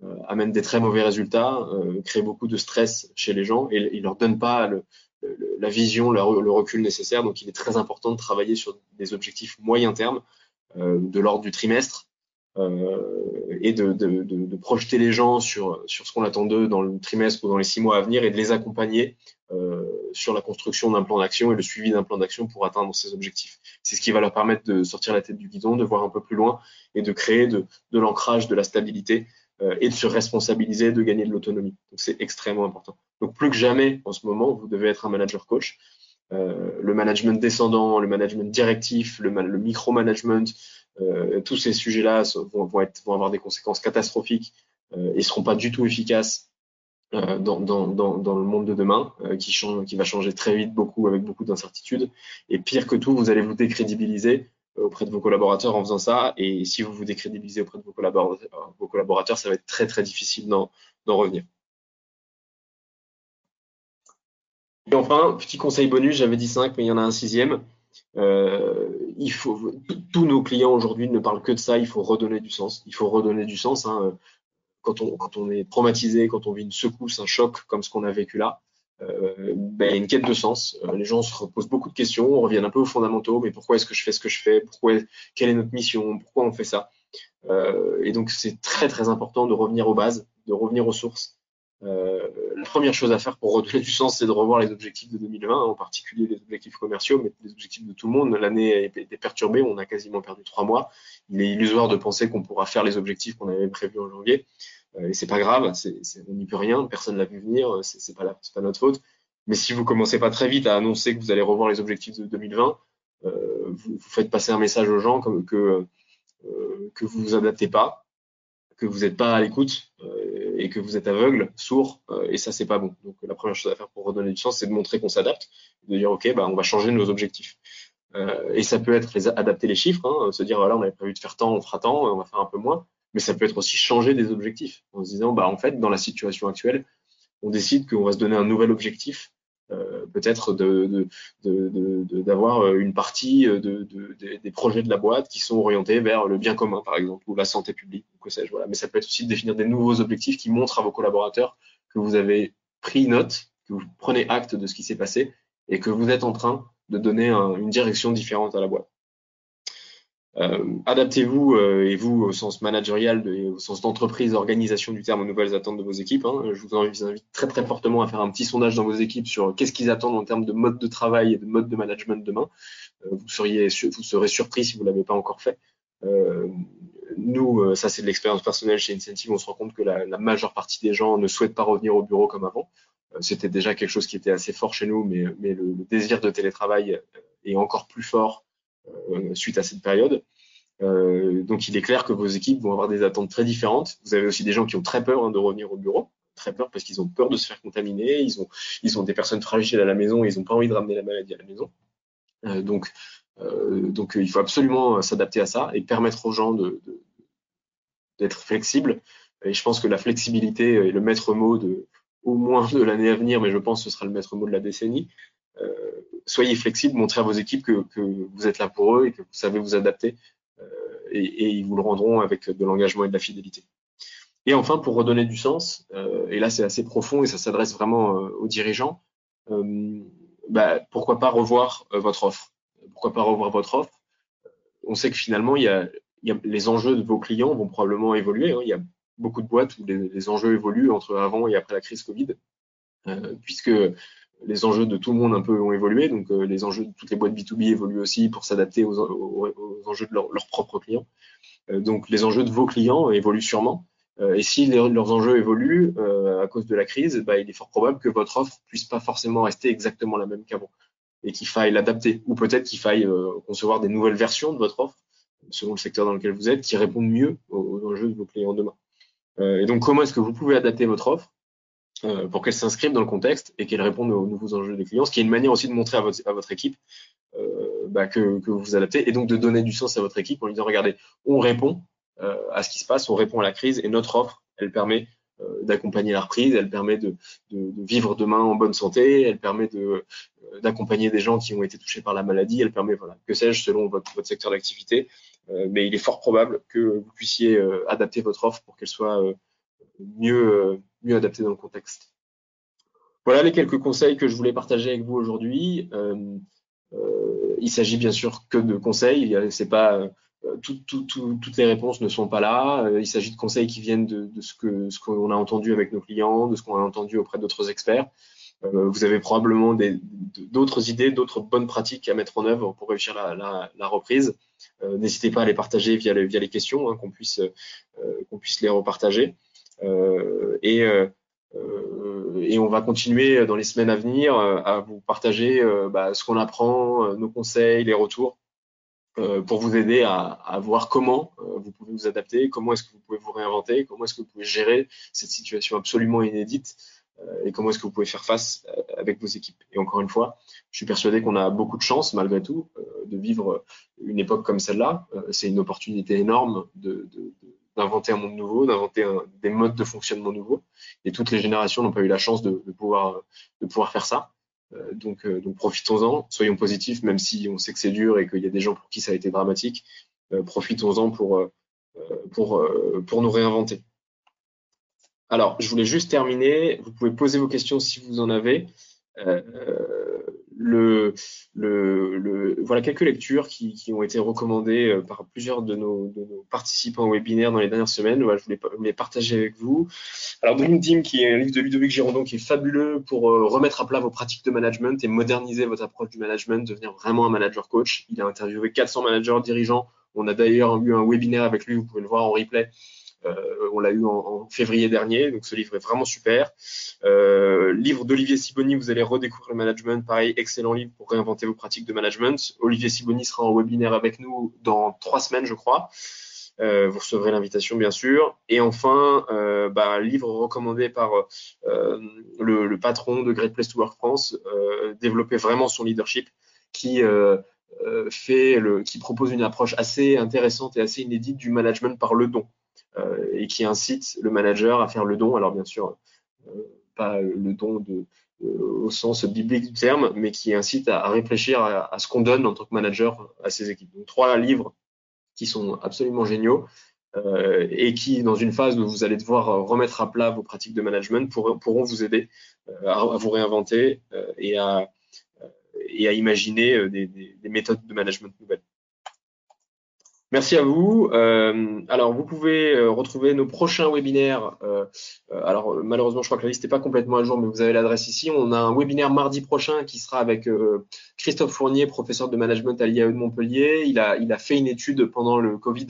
[0.04, 3.90] euh, amène des très mauvais résultats, euh, crée beaucoup de stress chez les gens et
[3.94, 4.70] il leur donne pas
[5.60, 7.24] la vision, le, le, recul nécessaire.
[7.24, 10.22] Donc, il est très important de travailler sur des objectifs moyen terme
[10.76, 12.08] de l'ordre du trimestre
[12.58, 17.58] et de, projeter les gens sur, ce qu'on attend d'eux dans le trimestre ou dans
[17.58, 19.18] les six mois à venir et de les accompagner
[19.52, 22.96] euh, sur la construction d'un plan d'action et le suivi d'un plan d'action pour atteindre
[22.96, 23.60] ces objectifs.
[23.84, 26.10] C'est ce qui va leur permettre de sortir la tête du guidon, de voir un
[26.10, 26.60] peu plus loin
[26.96, 29.28] et de créer de, l'ancrage, de la stabilité
[29.62, 31.76] euh, et de se responsabiliser, de gagner de l'autonomie.
[31.92, 32.98] Donc c'est extrêmement important.
[33.22, 35.78] Donc plus que jamais en ce moment, vous devez être un manager coach.
[36.34, 40.44] Euh, le management descendant, le management directif, le, le micromanagement, euh,
[41.44, 42.70] tous ces sujets-là vont,
[43.14, 44.54] avoir des conséquences catastrophiques
[44.94, 46.52] euh, et seront pas du tout efficaces
[47.14, 51.46] euh, dans, le monde de demain, euh, qui, va changer très vite, beaucoup avec beaucoup
[51.46, 52.10] d'incertitudes.
[52.50, 56.34] Et pire que tout, vous allez vous décrédibiliser auprès de vos collaborateurs en faisant ça.
[56.38, 57.94] Et si vous vous décrédibilisez auprès de vos
[58.88, 60.70] collaborateurs, ça va être très très difficile d'en
[61.08, 61.44] revenir.
[64.92, 67.64] Et enfin, petit conseil bonus, j'avais dit 5, mais il y en a un sixième.
[68.18, 69.72] Euh, il faut,
[70.14, 71.78] tous nos clients aujourd'hui ne parlent que de ça.
[71.78, 72.84] Il faut redonner du sens.
[72.86, 73.86] Il faut redonner du sens.
[73.86, 74.18] Hein.
[74.82, 78.12] Quand, on, est traumatisé, quand on vit une secousse, un choc comme ce qu'on a
[78.12, 78.62] vécu là,
[79.02, 80.78] euh, ben, une quête de sens.
[80.84, 83.40] Euh, les gens se posent beaucoup de questions, on revient un peu aux fondamentaux.
[83.40, 84.62] Mais pourquoi est-ce que je fais ce que je fais?
[84.62, 84.94] Pourquoi
[85.34, 86.20] Quelle est notre mission?
[86.20, 86.90] Pourquoi on fait ça?
[87.50, 91.38] Euh, Et donc c'est très très important de revenir aux bases, de revenir aux sources
[91.84, 95.12] euh, la première chose à faire pour redonner du sens, c'est de revoir les objectifs
[95.12, 98.36] de 2020, en particulier les objectifs commerciaux, mais les objectifs de tout le monde.
[98.36, 100.90] L'année été perturbée, on a quasiment perdu trois mois.
[101.30, 104.46] Il est illusoire de penser qu'on pourra faire les objectifs qu'on avait prévus en janvier.
[104.98, 105.72] Euh, et c'est pas grave,
[106.28, 109.02] on n'y peut rien, personne l'a vu venir, c'est, c'est pas, pas notre faute.
[109.48, 112.18] Mais si vous commencez pas très vite à annoncer que vous allez revoir les objectifs
[112.18, 112.78] de 2020,
[113.26, 115.86] euh, vous, faites passer un message aux gens que
[116.46, 118.06] euh, que vous vous adaptez pas,
[118.78, 119.92] que vous n'êtes pas à l'écoute
[120.58, 122.96] et que vous êtes aveugle, sourd, euh, et ça c'est pas bon.
[123.04, 125.50] Donc la première chose à faire pour redonner du sens, c'est de montrer qu'on s'adapte,
[125.88, 127.58] de dire ok, bah on va changer nos objectifs.
[128.16, 131.14] Euh, et ça peut être adapter les chiffres, hein, se dire voilà on avait prévu
[131.14, 132.86] de faire tant, on fera tant, on va faire un peu moins.
[133.14, 135.90] Mais ça peut être aussi changer des objectifs en se disant bah en fait dans
[135.90, 136.86] la situation actuelle,
[137.42, 139.32] on décide qu'on va se donner un nouvel objectif
[139.72, 143.88] euh, peut-être d'avoir de, une partie de,
[144.44, 147.36] des projets de la boîte qui sont orientés vers le bien commun, par exemple, ou
[147.36, 148.52] la santé publique, ou que sais-je.
[148.52, 148.68] Voilà.
[148.68, 151.58] Mais ça peut être aussi de définir des nouveaux objectifs qui montrent à vos collaborateurs
[151.90, 155.34] que vous avez pris note, que vous prenez acte de ce qui s'est passé
[155.68, 158.88] et que vous êtes en train de donner un, une direction différente à la boîte.
[160.36, 165.78] Adaptez-vous et vous au sens managérial au sens d'entreprise, organisation du terme aux nouvelles attentes
[165.78, 166.26] de vos équipes.
[166.26, 166.52] Hein.
[166.54, 169.56] Je vous invite très très fortement à faire un petit sondage dans vos équipes sur
[169.56, 172.50] qu'est-ce qu'ils attendent en termes de mode de travail et de mode de management demain.
[173.10, 175.58] vous seriez vous serez surpris si vous l'avez pas encore fait.
[177.18, 180.18] nous, ça c'est de l'expérience personnelle chez Incentive, on se rend compte que la, la
[180.18, 182.70] majeure partie des gens ne souhaitent pas revenir au bureau comme avant.
[183.22, 186.30] C'était déjà quelque chose qui était assez fort chez nous, mais, mais le, désir de
[186.30, 187.00] télétravail
[187.46, 188.45] est encore plus fort euh,
[189.34, 190.24] suite à cette période.
[190.82, 193.98] Euh, donc, il est clair que vos équipes vont avoir des attentes très différentes.
[194.06, 196.54] Vous avez aussi des gens qui ont très peur hein, de revenir au bureau, très
[196.54, 198.22] peur parce qu'ils ont peur de se faire contaminer.
[198.22, 198.50] Ils ont,
[198.84, 200.96] ils ont des personnes fragiles à la maison et ils n'ont pas envie de ramener
[200.96, 201.72] la maladie à la maison.
[202.46, 202.92] Euh, donc,
[203.40, 206.54] euh, donc, il faut absolument s'adapter à ça et permettre aux gens
[208.20, 209.02] d'être flexibles.
[209.44, 211.88] Et je pense que la flexibilité est le maître mot de,
[212.24, 214.46] au moins de l'année à venir, mais je pense que ce sera le maître mot
[214.46, 215.08] de la décennie.
[215.62, 219.22] Euh, soyez flexibles, montrez à vos équipes que, vous êtes là pour eux et que
[219.22, 220.16] vous savez vous adapter,
[220.60, 220.70] euh,
[221.12, 223.64] et, ils vous le rendront avec de l'engagement et de la fidélité.
[224.46, 227.74] Et enfin, pour redonner du sens, euh, et là c'est assez profond et ça s'adresse
[227.74, 229.02] vraiment aux dirigeants,
[230.50, 232.52] bah, pourquoi pas revoir votre offre?
[232.94, 234.00] Pourquoi pas revoir votre offre?
[234.88, 238.52] On sait que finalement, les enjeux de vos clients vont probablement évoluer.
[238.52, 238.60] Hein.
[238.62, 238.80] Il y a
[239.18, 242.36] beaucoup de boîtes où les, enjeux évoluent entre avant et après la crise Covid,
[243.42, 243.72] puisque
[244.46, 246.10] les enjeux de tout le monde un peu ont évolué.
[246.10, 249.00] Donc euh, les enjeux de toutes les boîtes B2B évoluent aussi pour s'adapter aux,
[249.86, 251.08] enjeux de leurs propres clients.
[251.70, 253.86] Euh, donc les enjeux de vos clients évoluent sûrement.
[254.20, 255.94] et si leurs enjeux évoluent
[256.44, 259.02] à cause de la crise, bah, il est fort probable que votre offre puisse pas
[259.02, 260.72] forcément rester exactement la même qu'avant
[261.24, 262.22] et qu'il faille l'adapter.
[262.26, 263.06] Ou peut-être qu'il faille
[263.46, 264.96] concevoir des nouvelles versions de votre offre
[265.50, 268.54] selon le secteur dans lequel vous êtes, qui répondent mieux aux enjeux de vos clients
[268.54, 268.74] demain.
[269.40, 271.32] Euh, et donc, comment est-ce que vous pouvez adapter votre offre
[272.04, 275.06] euh, pour qu'elle s'inscrive dans le contexte et qu'elle réponde aux nouveaux enjeux des clients,
[275.06, 276.78] ce qui est une manière aussi de montrer à votre, équipe
[277.38, 280.18] euh, bah, que, que, vous vous adaptez et donc de donner du sens à votre
[280.18, 281.82] équipe en lui disant regardez, on répond
[282.54, 285.10] à ce qui se passe, on répond à la crise et notre offre, elle permet
[285.64, 287.10] d'accompagner la reprise, elle permet de,
[287.52, 290.06] de, de, vivre demain en bonne santé, elle permet de
[290.64, 293.66] d'accompagner des gens qui ont été touchés par la maladie, elle permet voilà que sais-je
[293.66, 295.10] selon votre, votre secteur d'activité
[295.50, 298.88] euh, mais il est fort probable que vous puissiez euh, adapter votre offre pour qu'elle
[298.88, 299.34] soit euh,
[300.18, 302.12] mieux, mieux adaptée dans le contexte.
[303.26, 305.90] Voilà les quelques conseils que je voulais partager avec vous aujourd'hui.
[305.94, 306.38] Euh,
[306.94, 309.36] euh, il s'agit bien sûr que de conseils.
[309.50, 310.10] C'est pas euh,
[310.62, 312.88] tout, tout, tout, toutes les réponses ne sont pas là.
[313.00, 316.02] Il s'agit de conseils qui viennent de, ce que ce qu'on a entendu avec nos
[316.02, 318.08] clients, de ce qu'on a entendu auprès d'autres experts.
[318.64, 319.78] Euh, vous avez probablement
[320.52, 324.38] d'autres idées, d'autres bonnes pratiques à mettre en œuvre pour réussir la, reprise.
[324.84, 328.62] Euh, n'hésitez pas à les partager via les, questions, hein, qu'on puisse, euh, qu'on puisse
[328.62, 329.36] les repartager.
[329.82, 330.86] Et,
[332.38, 335.62] et on va continuer dans les semaines à venir à vous partager
[335.92, 338.38] bah, ce qu'on apprend, nos conseils, les retours.
[339.48, 343.20] pour vous aider à, voir comment vous pouvez vous adapter, comment est-ce que vous pouvez
[343.20, 346.76] vous réinventer, comment est-ce que vous pouvez gérer cette situation absolument inédite
[347.44, 349.62] et comment est-ce que vous pouvez faire face euh, avec vos équipes.
[349.72, 350.38] Et encore une fois,
[350.72, 353.64] je suis persuadé qu'on a beaucoup de chance, malgré tout, euh, de vivre
[354.04, 355.08] une époque comme celle-là.
[355.16, 357.10] Euh, c'est une opportunité énorme de,
[357.78, 359.06] d'inventer un monde nouveau, d'inventer
[359.42, 360.64] des modes de fonctionnement nouveaux.
[361.04, 363.22] Et toutes les générations n'ont pas eu la chance de, pouvoir,
[363.62, 364.32] de pouvoir faire ça.
[364.94, 368.48] donc, donc profitons-en, soyons positifs, même si on sait que c'est dur et qu'il y
[368.48, 369.84] a des gens pour qui ça a été dramatique.
[370.46, 371.50] profitons-en pour,
[372.32, 372.66] pour,
[373.08, 373.82] pour nous réinventer.
[375.30, 376.80] Alors, je voulais juste terminer.
[376.84, 378.68] Vous pouvez poser vos questions si vous en avez.
[380.58, 381.14] Le,
[381.54, 386.14] le, le, voilà quelques lectures qui, qui, ont été recommandées euh, par plusieurs de nos,
[386.16, 388.24] de nos, participants au webinaire dans les dernières semaines.
[388.24, 389.90] Voilà, je voulais les partager avec vous.
[390.42, 393.46] Alors, Dream Team, qui est un livre de Ludovic Girondon, qui est fabuleux pour euh,
[393.46, 397.26] remettre à plat vos pratiques de management et moderniser votre approche du management, devenir vraiment
[397.26, 398.06] un manager coach.
[398.10, 399.88] Il a interviewé 400 managers dirigeants.
[400.16, 402.70] On a d'ailleurs eu un webinaire avec lui, vous pouvez le voir en replay
[403.74, 406.52] on l'a eu en, février dernier, donc ce livre est vraiment super.
[407.04, 411.54] Euh, livre d'Olivier Siboni, vous allez redécouvrir le management, pareil, excellent livre pour réinventer vos
[411.54, 412.54] pratiques de management.
[412.60, 415.90] Olivier Siboni sera en webinaire avec nous dans trois semaines, je crois.
[416.62, 418.38] Euh, vous recevrez l'invitation bien sûr.
[418.48, 421.12] Et enfin, euh, bah, livre recommandé par
[421.68, 422.00] euh,
[422.40, 426.30] le, patron de Great Place to Work France, euh, développer vraiment son leadership,
[426.72, 427.02] qui
[429.00, 432.48] propose une approche assez intéressante et assez inédite du management par le don.
[432.98, 435.36] Euh, et qui incite le manager à faire le don.
[435.36, 435.98] Alors bien sûr,
[436.48, 436.52] euh,
[436.96, 438.06] pas le don de,
[438.42, 442.54] au sens biblique du terme, mais qui incite à, réfléchir à, ce qu'on donne en
[442.54, 443.94] tant que manager à ses équipes.
[443.94, 444.74] Donc trois livres
[445.36, 446.68] qui sont absolument géniaux
[447.18, 450.74] euh, et qui, dans une phase où vous allez devoir remettre à plat vos pratiques
[450.74, 452.30] de management, pourront vous aider
[452.86, 454.02] à, vous réinventer
[454.38, 454.90] et, à,
[455.90, 458.62] imaginer des méthodes de management nouvelles.
[460.36, 461.10] Merci à vous.
[461.14, 464.58] Euh, alors, vous pouvez euh, retrouver nos prochains webinaires.
[464.64, 464.84] Euh,
[465.32, 467.72] alors, malheureusement, je crois que la liste n'est pas complètement à jour, mais vous avez
[467.72, 468.30] l'adresse ici.
[468.30, 470.50] On a un webinaire mardi prochain qui sera avec
[471.18, 473.86] Christophe Fournier, professeur de management à l'IAE de Montpellier.
[473.88, 475.88] Il a, il a fait une étude pendant le Covid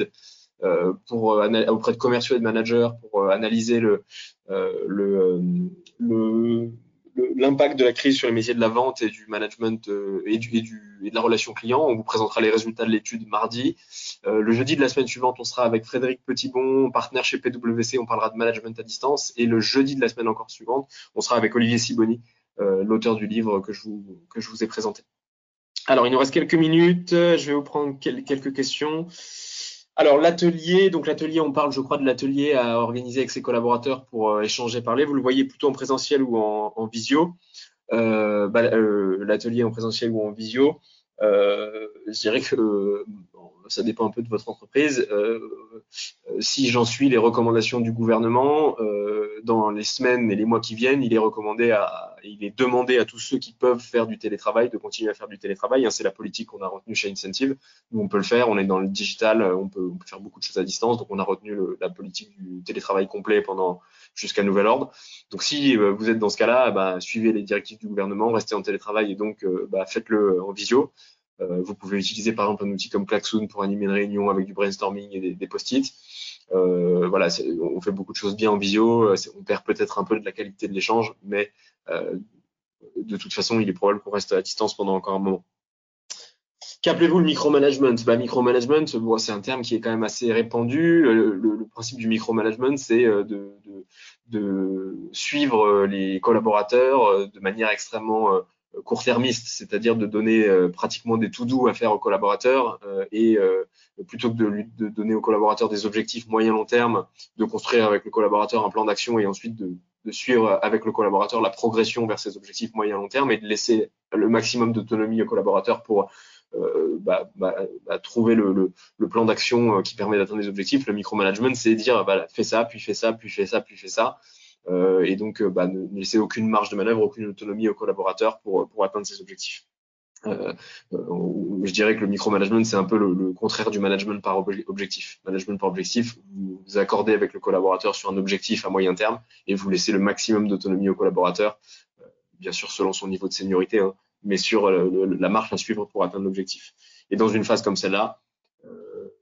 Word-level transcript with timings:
pour, 1.07 1.41
auprès 1.67 1.91
de 1.93 1.97
commerciaux 1.97 2.35
et 2.35 2.39
de 2.39 2.43
managers 2.43 2.89
pour 3.01 3.27
analyser 3.27 3.79
le, 3.79 4.03
le, 4.47 5.41
le 5.97 6.69
l'impact 7.15 7.77
de 7.77 7.83
la 7.83 7.93
crise 7.93 8.17
sur 8.17 8.27
les 8.27 8.33
métiers 8.33 8.53
de 8.53 8.59
la 8.59 8.67
vente 8.67 9.01
et 9.01 9.09
du 9.09 9.25
management 9.27 9.87
euh, 9.89 10.23
et, 10.25 10.37
du, 10.37 10.55
et, 10.55 10.61
du, 10.61 10.99
et, 11.03 11.09
de 11.09 11.15
la 11.15 11.21
relation 11.21 11.53
client. 11.53 11.81
On 11.81 11.95
vous 11.95 12.03
présentera 12.03 12.41
les 12.41 12.49
résultats 12.49 12.85
de 12.85 12.91
l'étude 12.91 13.27
mardi. 13.27 13.77
Euh, 14.25 14.41
le 14.41 14.51
jeudi 14.51 14.75
de 14.75 14.81
la 14.81 14.89
semaine 14.89 15.07
suivante, 15.07 15.37
on 15.39 15.43
sera 15.43 15.63
avec 15.63 15.85
Frédéric 15.85 16.21
Petitbon, 16.25 16.91
partenaire 16.91 17.23
chez 17.23 17.37
PwC. 17.37 17.99
On 17.99 18.05
parlera 18.05 18.29
de 18.29 18.37
management 18.37 18.77
à 18.79 18.83
distance. 18.83 19.33
Et 19.37 19.45
le 19.45 19.59
jeudi 19.59 19.95
de 19.95 20.01
la 20.01 20.09
semaine 20.09 20.27
encore 20.27 20.49
suivante, 20.49 20.89
on 21.15 21.21
sera 21.21 21.37
avec 21.37 21.55
Olivier 21.55 21.77
Siboni, 21.77 22.21
euh, 22.59 22.83
l'auteur 22.83 23.15
du 23.15 23.27
livre 23.27 23.59
que 23.59 23.73
je, 23.73 23.83
vous, 23.83 24.21
que 24.29 24.41
je 24.41 24.49
vous 24.49 24.63
ai 24.63 24.67
présenté. 24.67 25.03
Alors, 25.87 26.07
il 26.07 26.11
nous 26.11 26.19
reste 26.19 26.33
quelques 26.33 26.55
minutes. 26.55 27.11
Je 27.11 27.45
vais 27.45 27.53
vous 27.53 27.61
prendre 27.61 27.99
quelques 27.99 28.53
questions. 28.53 29.07
Alors 29.97 30.17
l'atelier, 30.17 30.89
donc 30.89 31.07
l'atelier, 31.07 31.39
on 31.39 31.53
parle, 31.53 31.71
je 31.71 31.79
crois, 31.79 31.97
de 31.97 32.05
l'atelier 32.05 32.53
à 32.53 32.79
organiser 32.79 33.19
avec 33.19 33.31
ses 33.31 33.41
collaborateurs 33.41 34.05
pour 34.05 34.31
euh, 34.31 34.41
échanger, 34.41 34.81
parler. 34.81 35.05
Vous 35.05 35.13
le 35.13 35.21
voyez 35.21 35.45
plutôt 35.45 35.69
en 35.69 35.71
présentiel 35.71 36.21
ou 36.21 36.37
en, 36.37 36.85
visio. 36.87 37.33
Euh, 37.93 38.49
bah, 38.49 38.63
euh, 38.63 39.23
l'atelier 39.23 39.63
en 39.63 39.71
présentiel 39.71 40.11
ou 40.11 40.21
en 40.21 40.31
visio. 40.31 40.81
je 41.21 42.19
dirais 42.19 42.41
que 42.41 43.05
ça 43.67 43.83
dépend 43.83 44.05
un 44.05 44.09
peu 44.09 44.21
de 44.21 44.29
votre 44.29 44.49
entreprise. 44.49 45.07
Euh, 45.11 45.39
euh, 46.29 46.39
si 46.39 46.69
j'en 46.69 46.85
suis 46.85 47.09
les 47.09 47.17
recommandations 47.17 47.79
du 47.79 47.91
gouvernement, 47.91 48.75
euh, 48.79 49.41
dans 49.43 49.69
les 49.69 49.83
semaines 49.83 50.31
et 50.31 50.35
les 50.35 50.45
mois 50.45 50.59
qui 50.59 50.75
viennent, 50.75 51.03
il 51.03 51.13
est 51.13 51.19
recommandé 51.19 51.71
à, 51.71 52.15
il 52.23 52.43
est 52.43 52.57
demandé 52.57 52.97
à 52.97 53.05
tous 53.05 53.19
ceux 53.19 53.37
qui 53.37 53.53
peuvent 53.53 53.79
faire 53.79 54.07
du 54.07 54.17
télétravail 54.17 54.69
de 54.69 54.77
continuer 54.77 55.11
à 55.11 55.13
faire 55.13 55.27
du 55.27 55.37
télétravail. 55.37 55.85
Hein, 55.85 55.89
c'est 55.89 56.03
la 56.03 56.11
politique 56.11 56.49
qu'on 56.49 56.61
a 56.61 56.67
retenue 56.67 56.95
chez 56.95 57.11
Incentive. 57.11 57.55
Nous, 57.91 58.01
on 58.01 58.07
peut 58.07 58.17
le 58.17 58.23
faire. 58.23 58.49
On 58.49 58.57
est 58.57 58.65
dans 58.65 58.79
le 58.79 58.87
digital. 58.87 59.41
On 59.41 59.67
peut, 59.67 59.91
faire 60.05 60.19
beaucoup 60.19 60.39
de 60.39 60.45
choses 60.45 60.57
à 60.57 60.63
distance. 60.63 60.97
Donc, 60.97 61.07
on 61.09 61.19
a 61.19 61.23
retenu 61.23 61.55
la 61.81 61.89
politique 61.89 62.31
du 62.37 62.63
télétravail 62.63 63.07
complet 63.07 63.41
pendant 63.41 63.81
jusqu'à 64.13 64.43
nouvel 64.43 64.67
ordre. 64.67 64.91
Donc, 65.31 65.43
si 65.43 65.75
vous 65.75 66.09
êtes 66.09 66.19
dans 66.19 66.29
ce 66.29 66.37
cas-là, 66.37 66.71
bah, 66.71 66.99
suivez 66.99 67.31
les 67.31 67.43
directives 67.43 67.77
du 67.77 67.87
gouvernement, 67.87 68.31
restez 68.31 68.55
en 68.55 68.61
télétravail 68.61 69.11
et 69.11 69.15
donc 69.15 69.45
bah, 69.69 69.85
faites-le 69.85 70.43
en 70.43 70.51
visio. 70.51 70.91
Euh, 71.41 71.61
vous 71.61 71.75
pouvez 71.75 71.97
utiliser 71.97 72.33
par 72.33 72.45
exemple 72.45 72.65
un 72.65 72.71
outil 72.71 72.89
comme 72.89 73.05
Klaxoon 73.05 73.47
pour 73.47 73.63
animer 73.63 73.85
une 73.85 73.91
réunion 73.91 74.29
avec 74.29 74.45
du 74.45 74.53
brainstorming 74.53 75.09
et 75.11 75.33
des, 75.33 75.47
post-it. 75.47 75.93
Euh, 76.53 77.07
voilà, 77.07 77.27
on 77.61 77.81
fait 77.81 77.91
beaucoup 77.91 78.13
de 78.13 78.17
choses 78.17 78.35
bien 78.35 78.51
en 78.51 78.57
visio. 78.57 79.09
Euh, 79.09 79.15
on 79.37 79.43
perd 79.43 79.63
peut-être 79.63 79.99
un 79.99 80.03
peu 80.03 80.19
de 80.19 80.25
la 80.25 80.31
qualité 80.31 80.67
de 80.67 80.73
l'échange, 80.73 81.13
mais 81.23 81.51
de 82.97 83.17
toute 83.17 83.33
façon, 83.33 83.59
il 83.59 83.69
est 83.69 83.73
probable 83.73 83.99
qu'on 83.99 84.11
reste 84.11 84.31
à 84.31 84.41
distance 84.41 84.75
pendant 84.75 84.95
encore 84.95 85.15
un 85.15 85.19
moment. 85.19 85.45
Qu'appelez-vous 86.81 87.19
le 87.19 87.25
micromanagement? 87.25 87.95
Bah, 88.05 88.15
Micromanagement, 88.15 88.85
bon, 88.99 89.17
c'est 89.17 89.31
un 89.31 89.41
terme 89.41 89.63
qui 89.63 89.75
est 89.75 89.81
quand 89.81 89.89
même 89.89 90.03
assez 90.03 90.31
répandu. 90.31 91.03
Le, 91.03 91.67
principe 91.71 91.97
du 91.97 92.07
micromanagement, 92.07 92.77
c'est 92.77 93.03
de, 93.03 93.51
suivre 95.11 95.85
les 95.85 96.19
collaborateurs 96.21 97.27
de 97.27 97.39
manière 97.39 97.69
extrêmement 97.69 98.39
court-termiste, 98.83 99.47
c'est-à-dire 99.47 99.95
de 99.95 100.05
donner 100.05 100.45
euh, 100.47 100.69
pratiquement 100.69 101.17
des 101.17 101.31
tout 101.31 101.45
doux 101.45 101.67
à 101.67 101.73
faire 101.73 101.91
aux 101.91 101.99
collaborateurs 101.99 102.79
euh, 102.85 103.05
et 103.11 103.37
euh, 103.37 103.63
plutôt 104.07 104.31
que 104.31 104.35
de, 104.35 104.89
donner 104.89 105.13
aux 105.13 105.21
collaborateurs 105.21 105.69
des 105.69 105.85
objectifs 105.85 106.27
moyen-long 106.27 106.65
terme, 106.65 107.05
de 107.37 107.45
construire 107.45 107.85
avec 107.85 108.05
le 108.05 108.11
collaborateur 108.11 108.65
un 108.65 108.69
plan 108.69 108.85
d'action 108.85 109.19
et 109.19 109.25
ensuite 109.25 109.55
de, 109.55 109.77
suivre 110.11 110.59
avec 110.61 110.85
le 110.85 110.91
collaborateur 110.91 111.41
la 111.41 111.49
progression 111.49 112.05
vers 112.05 112.19
ces 112.19 112.37
objectifs 112.37 112.75
moyen-long 112.75 113.07
terme 113.07 113.31
et 113.31 113.37
de 113.37 113.47
laisser 113.47 113.89
le 114.13 114.29
maximum 114.29 114.71
d'autonomie 114.71 115.23
au 115.23 115.25
collaborateur 115.25 115.81
pour 115.81 116.11
bah, 116.99 117.31
bah, 117.35 117.55
bah, 117.87 117.97
trouver 117.97 118.35
le, 118.35 118.71
le, 118.97 119.09
plan 119.09 119.25
d'action 119.25 119.81
qui 119.81 119.95
permet 119.95 120.19
d'atteindre 120.19 120.41
les 120.41 120.47
objectifs. 120.47 120.85
Le 120.85 120.93
micromanagement, 120.93 121.55
c'est 121.55 121.73
dire 121.73 122.05
fais 122.31 122.43
ça, 122.43 122.65
puis 122.65 122.79
fais 122.79 122.93
ça, 122.93 123.13
puis 123.13 123.31
fais 123.31 123.47
ça, 123.47 123.61
puis 123.61 123.77
fais 123.77 123.87
ça. 123.87 124.19
Euh, 124.67 125.03
et 125.03 125.15
donc 125.15 125.41
euh, 125.41 125.49
bah, 125.49 125.67
ne 125.67 125.87
laisser 125.93 126.17
aucune 126.17 126.47
marge 126.47 126.69
de 126.69 126.75
manœuvre, 126.75 127.01
aucune 127.01 127.27
autonomie 127.27 127.67
aux 127.67 127.73
collaborateurs 127.73 128.39
pour, 128.39 128.69
atteindre 128.83 129.05
ces 129.05 129.21
objectifs. 129.21 129.65
Euh, 130.25 130.53
je 130.91 131.71
dirais 131.71 131.95
que 131.95 132.01
le 132.01 132.07
micromanagement, 132.07 132.63
c'est 132.63 132.75
un 132.75 132.83
peu 132.83 132.97
le, 132.97 133.31
contraire 133.33 133.69
du 133.69 133.79
management 133.79 134.21
par 134.21 134.37
objectif. 134.37 135.19
Management 135.25 135.59
par 135.59 135.69
objectif, 135.69 136.17
vous 136.33 136.63
vous 136.65 136.77
accordez 136.79 137.13
avec 137.13 137.33
le 137.33 137.39
collaborateur 137.39 137.93
sur 137.93 138.09
un 138.09 138.17
objectif 138.17 138.65
à 138.65 138.69
moyen 138.69 138.95
terme 138.95 139.21
et 139.45 139.53
vous 139.53 139.69
laissez 139.69 139.91
le 139.91 139.99
maximum 139.99 140.47
d'autonomie 140.47 140.89
au 140.89 140.95
collaborateur, 140.95 141.59
bien 142.39 142.51
sûr 142.51 142.71
selon 142.71 142.91
son 142.91 143.07
niveau 143.07 143.27
de 143.27 143.33
seniorité, 143.33 143.79
hein, 143.79 143.93
mais 144.23 144.37
sur 144.37 144.71
la 144.71 145.29
marche 145.29 145.53
à 145.53 145.57
suivre 145.57 145.85
pour 145.85 146.03
atteindre 146.03 146.23
l'objectif. 146.23 146.73
Et 147.11 147.17
dans 147.17 147.27
une 147.27 147.43
phase 147.43 147.61
comme 147.61 147.75
celle-là, 147.75 148.19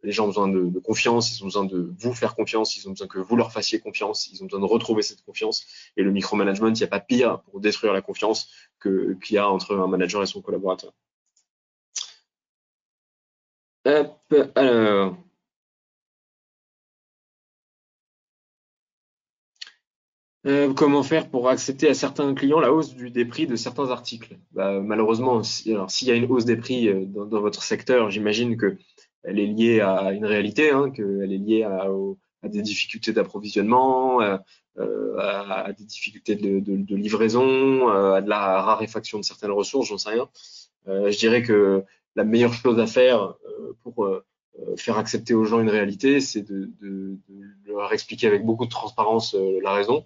les 0.03 0.12
gens 0.12 0.25
ont 0.25 0.27
besoin 0.27 0.47
de, 0.49 0.79
confiance, 0.79 1.38
ils 1.38 1.41
ont 1.43 1.47
besoin 1.47 1.65
de 1.65 1.93
vous 1.97 2.13
faire 2.13 2.36
confiance, 2.36 2.77
ils 2.77 2.88
ont 2.88 2.91
besoin 2.91 3.08
que 3.08 3.19
vous 3.19 3.36
leur 3.36 3.51
fassiez 3.51 3.79
confiance, 3.79 4.27
ils 4.32 4.41
ont 4.43 4.45
besoin 4.45 4.60
de 4.60 4.65
retrouver 4.65 5.01
cette 5.01 5.23
confiance. 5.23 5.65
Et 5.97 6.03
le 6.03 6.12
micromanagement, 6.12 6.67
il 6.67 6.73
n'y 6.73 6.84
a 6.84 6.88
pas 6.88 6.99
pire 6.99 7.41
pour 7.43 7.60
détruire 7.62 7.93
la 7.93 8.01
confiance 8.01 8.49
qu'il 8.82 9.17
y 9.32 9.38
a 9.38 9.49
entre 9.49 9.75
un 9.75 9.88
manager 9.88 10.21
et 10.21 10.25
son 10.25 10.41
collaborateur. 10.41 10.93
Euh, 20.45 20.73
comment 20.73 21.03
faire 21.03 21.29
pour 21.29 21.47
accepter 21.47 21.88
à 21.88 21.93
certains 21.93 22.34
clients 22.34 22.60
la 22.60 22.73
hausse 22.73 22.95
des 22.95 23.23
prix 23.23 23.47
de 23.47 23.56
certains 23.56 23.89
articles? 23.91 24.38
Bah, 24.51 24.82
Malheureusement, 24.82 25.41
s'il 25.43 25.71
y 25.71 26.12
a 26.12 26.15
une 26.15 26.29
hausse 26.29 26.43
des 26.43 26.58
prix 26.58 26.89
euh, 26.89 27.06
dans 27.06 27.39
votre 27.39 27.63
secteur, 27.63 28.10
j'imagine 28.10 28.58
que 28.58 28.77
elle 29.23 29.39
est 29.39 29.47
liée 29.47 29.81
à 29.81 30.12
une 30.12 30.25
réalité, 30.25 30.71
hein, 30.71 30.89
qu'elle 30.91 31.31
est 31.31 31.38
liée 31.38 31.63
à, 31.63 31.88
des 32.47 32.62
difficultés 32.62 33.13
d'approvisionnement, 33.13 34.21
euh, 34.21 34.38
à, 35.17 35.65
à, 35.65 35.73
des 35.73 35.86
difficultés 35.86 36.36
de, 36.36 36.95
livraison, 36.95 37.89
euh, 37.89 38.15
à 38.15 38.21
de 38.21 38.29
la 38.29 38.62
raréfaction 38.62 39.19
de 39.19 39.23
certaines 39.23 39.51
ressources, 39.51 39.88
j'en 39.88 39.97
sais 39.97 40.09
rien. 40.09 40.29
Euh, 40.88 41.12
je 41.12 41.17
dirais 41.17 41.43
que 41.43 41.83
la 42.15 42.23
meilleure 42.23 42.53
chose 42.53 42.79
à 42.79 42.88
faire 42.88 43.21
euh, 43.21 43.77
pour 43.83 44.05
euh, 44.05 44.25
faire 44.77 44.97
accepter 44.97 45.33
aux 45.33 45.45
gens 45.45 45.59
une 45.59 45.69
réalité, 45.69 46.19
c'est 46.19 46.43
de, 46.43 46.69
leur 47.65 47.91
expliquer 47.93 48.27
avec 48.27 48.45
beaucoup 48.45 48.65
de 48.65 48.69
transparence 48.69 49.36
la 49.36 49.73
raison. 49.73 50.05